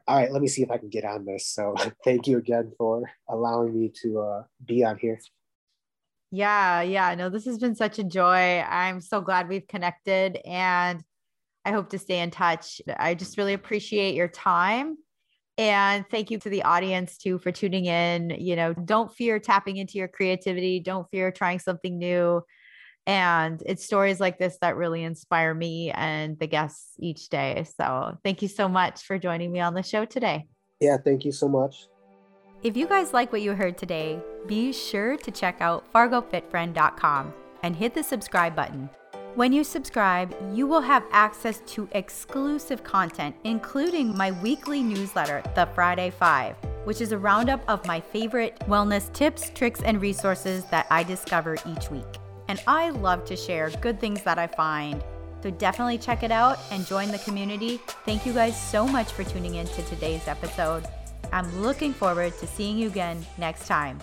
all 0.07 0.15
right, 0.15 0.31
let 0.31 0.41
me 0.41 0.47
see 0.47 0.61
if 0.61 0.69
I 0.69 0.77
can 0.77 0.89
get 0.89 1.03
on 1.03 1.25
this. 1.25 1.47
So 1.47 1.75
thank 2.05 2.27
you 2.27 2.37
again 2.37 2.71
for 2.77 3.11
allowing 3.27 3.77
me 3.77 3.91
to 4.03 4.19
uh, 4.19 4.43
be 4.63 4.83
on 4.83 4.99
here. 4.99 5.19
Yeah, 6.31 6.81
yeah. 6.81 7.15
No, 7.15 7.29
this 7.29 7.45
has 7.45 7.57
been 7.57 7.75
such 7.75 7.97
a 7.97 8.03
joy. 8.03 8.59
I'm 8.59 9.01
so 9.01 9.21
glad 9.21 9.47
we've 9.47 9.67
connected 9.67 10.37
and 10.45 11.03
I 11.65 11.71
hope 11.71 11.89
to 11.89 11.99
stay 11.99 12.19
in 12.19 12.31
touch. 12.31 12.81
I 12.97 13.15
just 13.15 13.37
really 13.37 13.53
appreciate 13.53 14.15
your 14.15 14.27
time. 14.27 14.97
And 15.57 16.05
thank 16.11 16.31
you 16.31 16.37
to 16.39 16.49
the 16.49 16.63
audience 16.63 17.17
too 17.17 17.39
for 17.39 17.51
tuning 17.51 17.85
in. 17.85 18.29
You 18.37 18.55
know, 18.55 18.73
don't 18.73 19.11
fear 19.11 19.39
tapping 19.39 19.77
into 19.77 19.97
your 19.97 20.07
creativity, 20.07 20.79
don't 20.79 21.09
fear 21.09 21.31
trying 21.31 21.59
something 21.59 21.97
new. 21.97 22.43
And 23.07 23.61
it's 23.65 23.85
stories 23.85 24.19
like 24.19 24.37
this 24.37 24.57
that 24.61 24.75
really 24.75 25.03
inspire 25.03 25.53
me 25.53 25.91
and 25.91 26.37
the 26.39 26.47
guests 26.47 26.91
each 26.99 27.29
day. 27.29 27.65
So 27.79 28.17
thank 28.23 28.41
you 28.41 28.47
so 28.47 28.67
much 28.67 29.03
for 29.03 29.17
joining 29.17 29.51
me 29.51 29.59
on 29.59 29.73
the 29.73 29.83
show 29.83 30.05
today. 30.05 30.47
Yeah, 30.79 30.97
thank 30.97 31.23
you 31.23 31.31
so 31.31 31.47
much. 31.47 31.87
If 32.63 32.75
you 32.75 32.87
guys 32.87 33.13
like 33.13 33.31
what 33.31 33.41
you 33.41 33.53
heard 33.53 33.77
today, 33.77 34.19
be 34.47 34.73
sure 34.73 35.17
to 35.17 35.31
check 35.31 35.61
out 35.61 35.91
fargofitfriend.com 35.93 37.33
and 37.61 37.75
hit 37.75 37.93
the 37.93 38.03
subscribe 38.03 38.55
button. 38.55 38.89
When 39.35 39.51
you 39.51 39.65
subscribe, 39.65 40.33
you 40.53 40.65
will 40.65 40.79
have 40.79 41.03
access 41.11 41.59
to 41.67 41.89
exclusive 41.91 42.85
content, 42.85 43.35
including 43.43 44.15
my 44.15 44.31
weekly 44.31 44.81
newsletter, 44.81 45.43
The 45.55 45.67
Friday 45.75 46.09
Five, 46.09 46.55
which 46.85 47.01
is 47.01 47.11
a 47.11 47.17
roundup 47.17 47.61
of 47.67 47.85
my 47.85 47.99
favorite 47.99 48.57
wellness 48.61 49.11
tips, 49.11 49.49
tricks, 49.49 49.81
and 49.81 50.01
resources 50.01 50.63
that 50.71 50.87
I 50.89 51.03
discover 51.03 51.57
each 51.67 51.91
week. 51.91 52.05
And 52.47 52.63
I 52.65 52.91
love 52.91 53.25
to 53.25 53.35
share 53.35 53.69
good 53.81 53.99
things 53.99 54.23
that 54.23 54.39
I 54.39 54.47
find. 54.47 55.03
So 55.43 55.51
definitely 55.51 55.97
check 55.97 56.23
it 56.23 56.31
out 56.31 56.57
and 56.71 56.87
join 56.87 57.11
the 57.11 57.19
community. 57.19 57.81
Thank 58.05 58.25
you 58.25 58.31
guys 58.31 58.55
so 58.57 58.87
much 58.87 59.11
for 59.11 59.25
tuning 59.25 59.55
in 59.55 59.67
to 59.67 59.81
today's 59.83 60.29
episode. 60.29 60.85
I'm 61.33 61.61
looking 61.61 61.91
forward 61.91 62.37
to 62.37 62.47
seeing 62.47 62.77
you 62.77 62.87
again 62.87 63.25
next 63.37 63.67
time. 63.67 63.99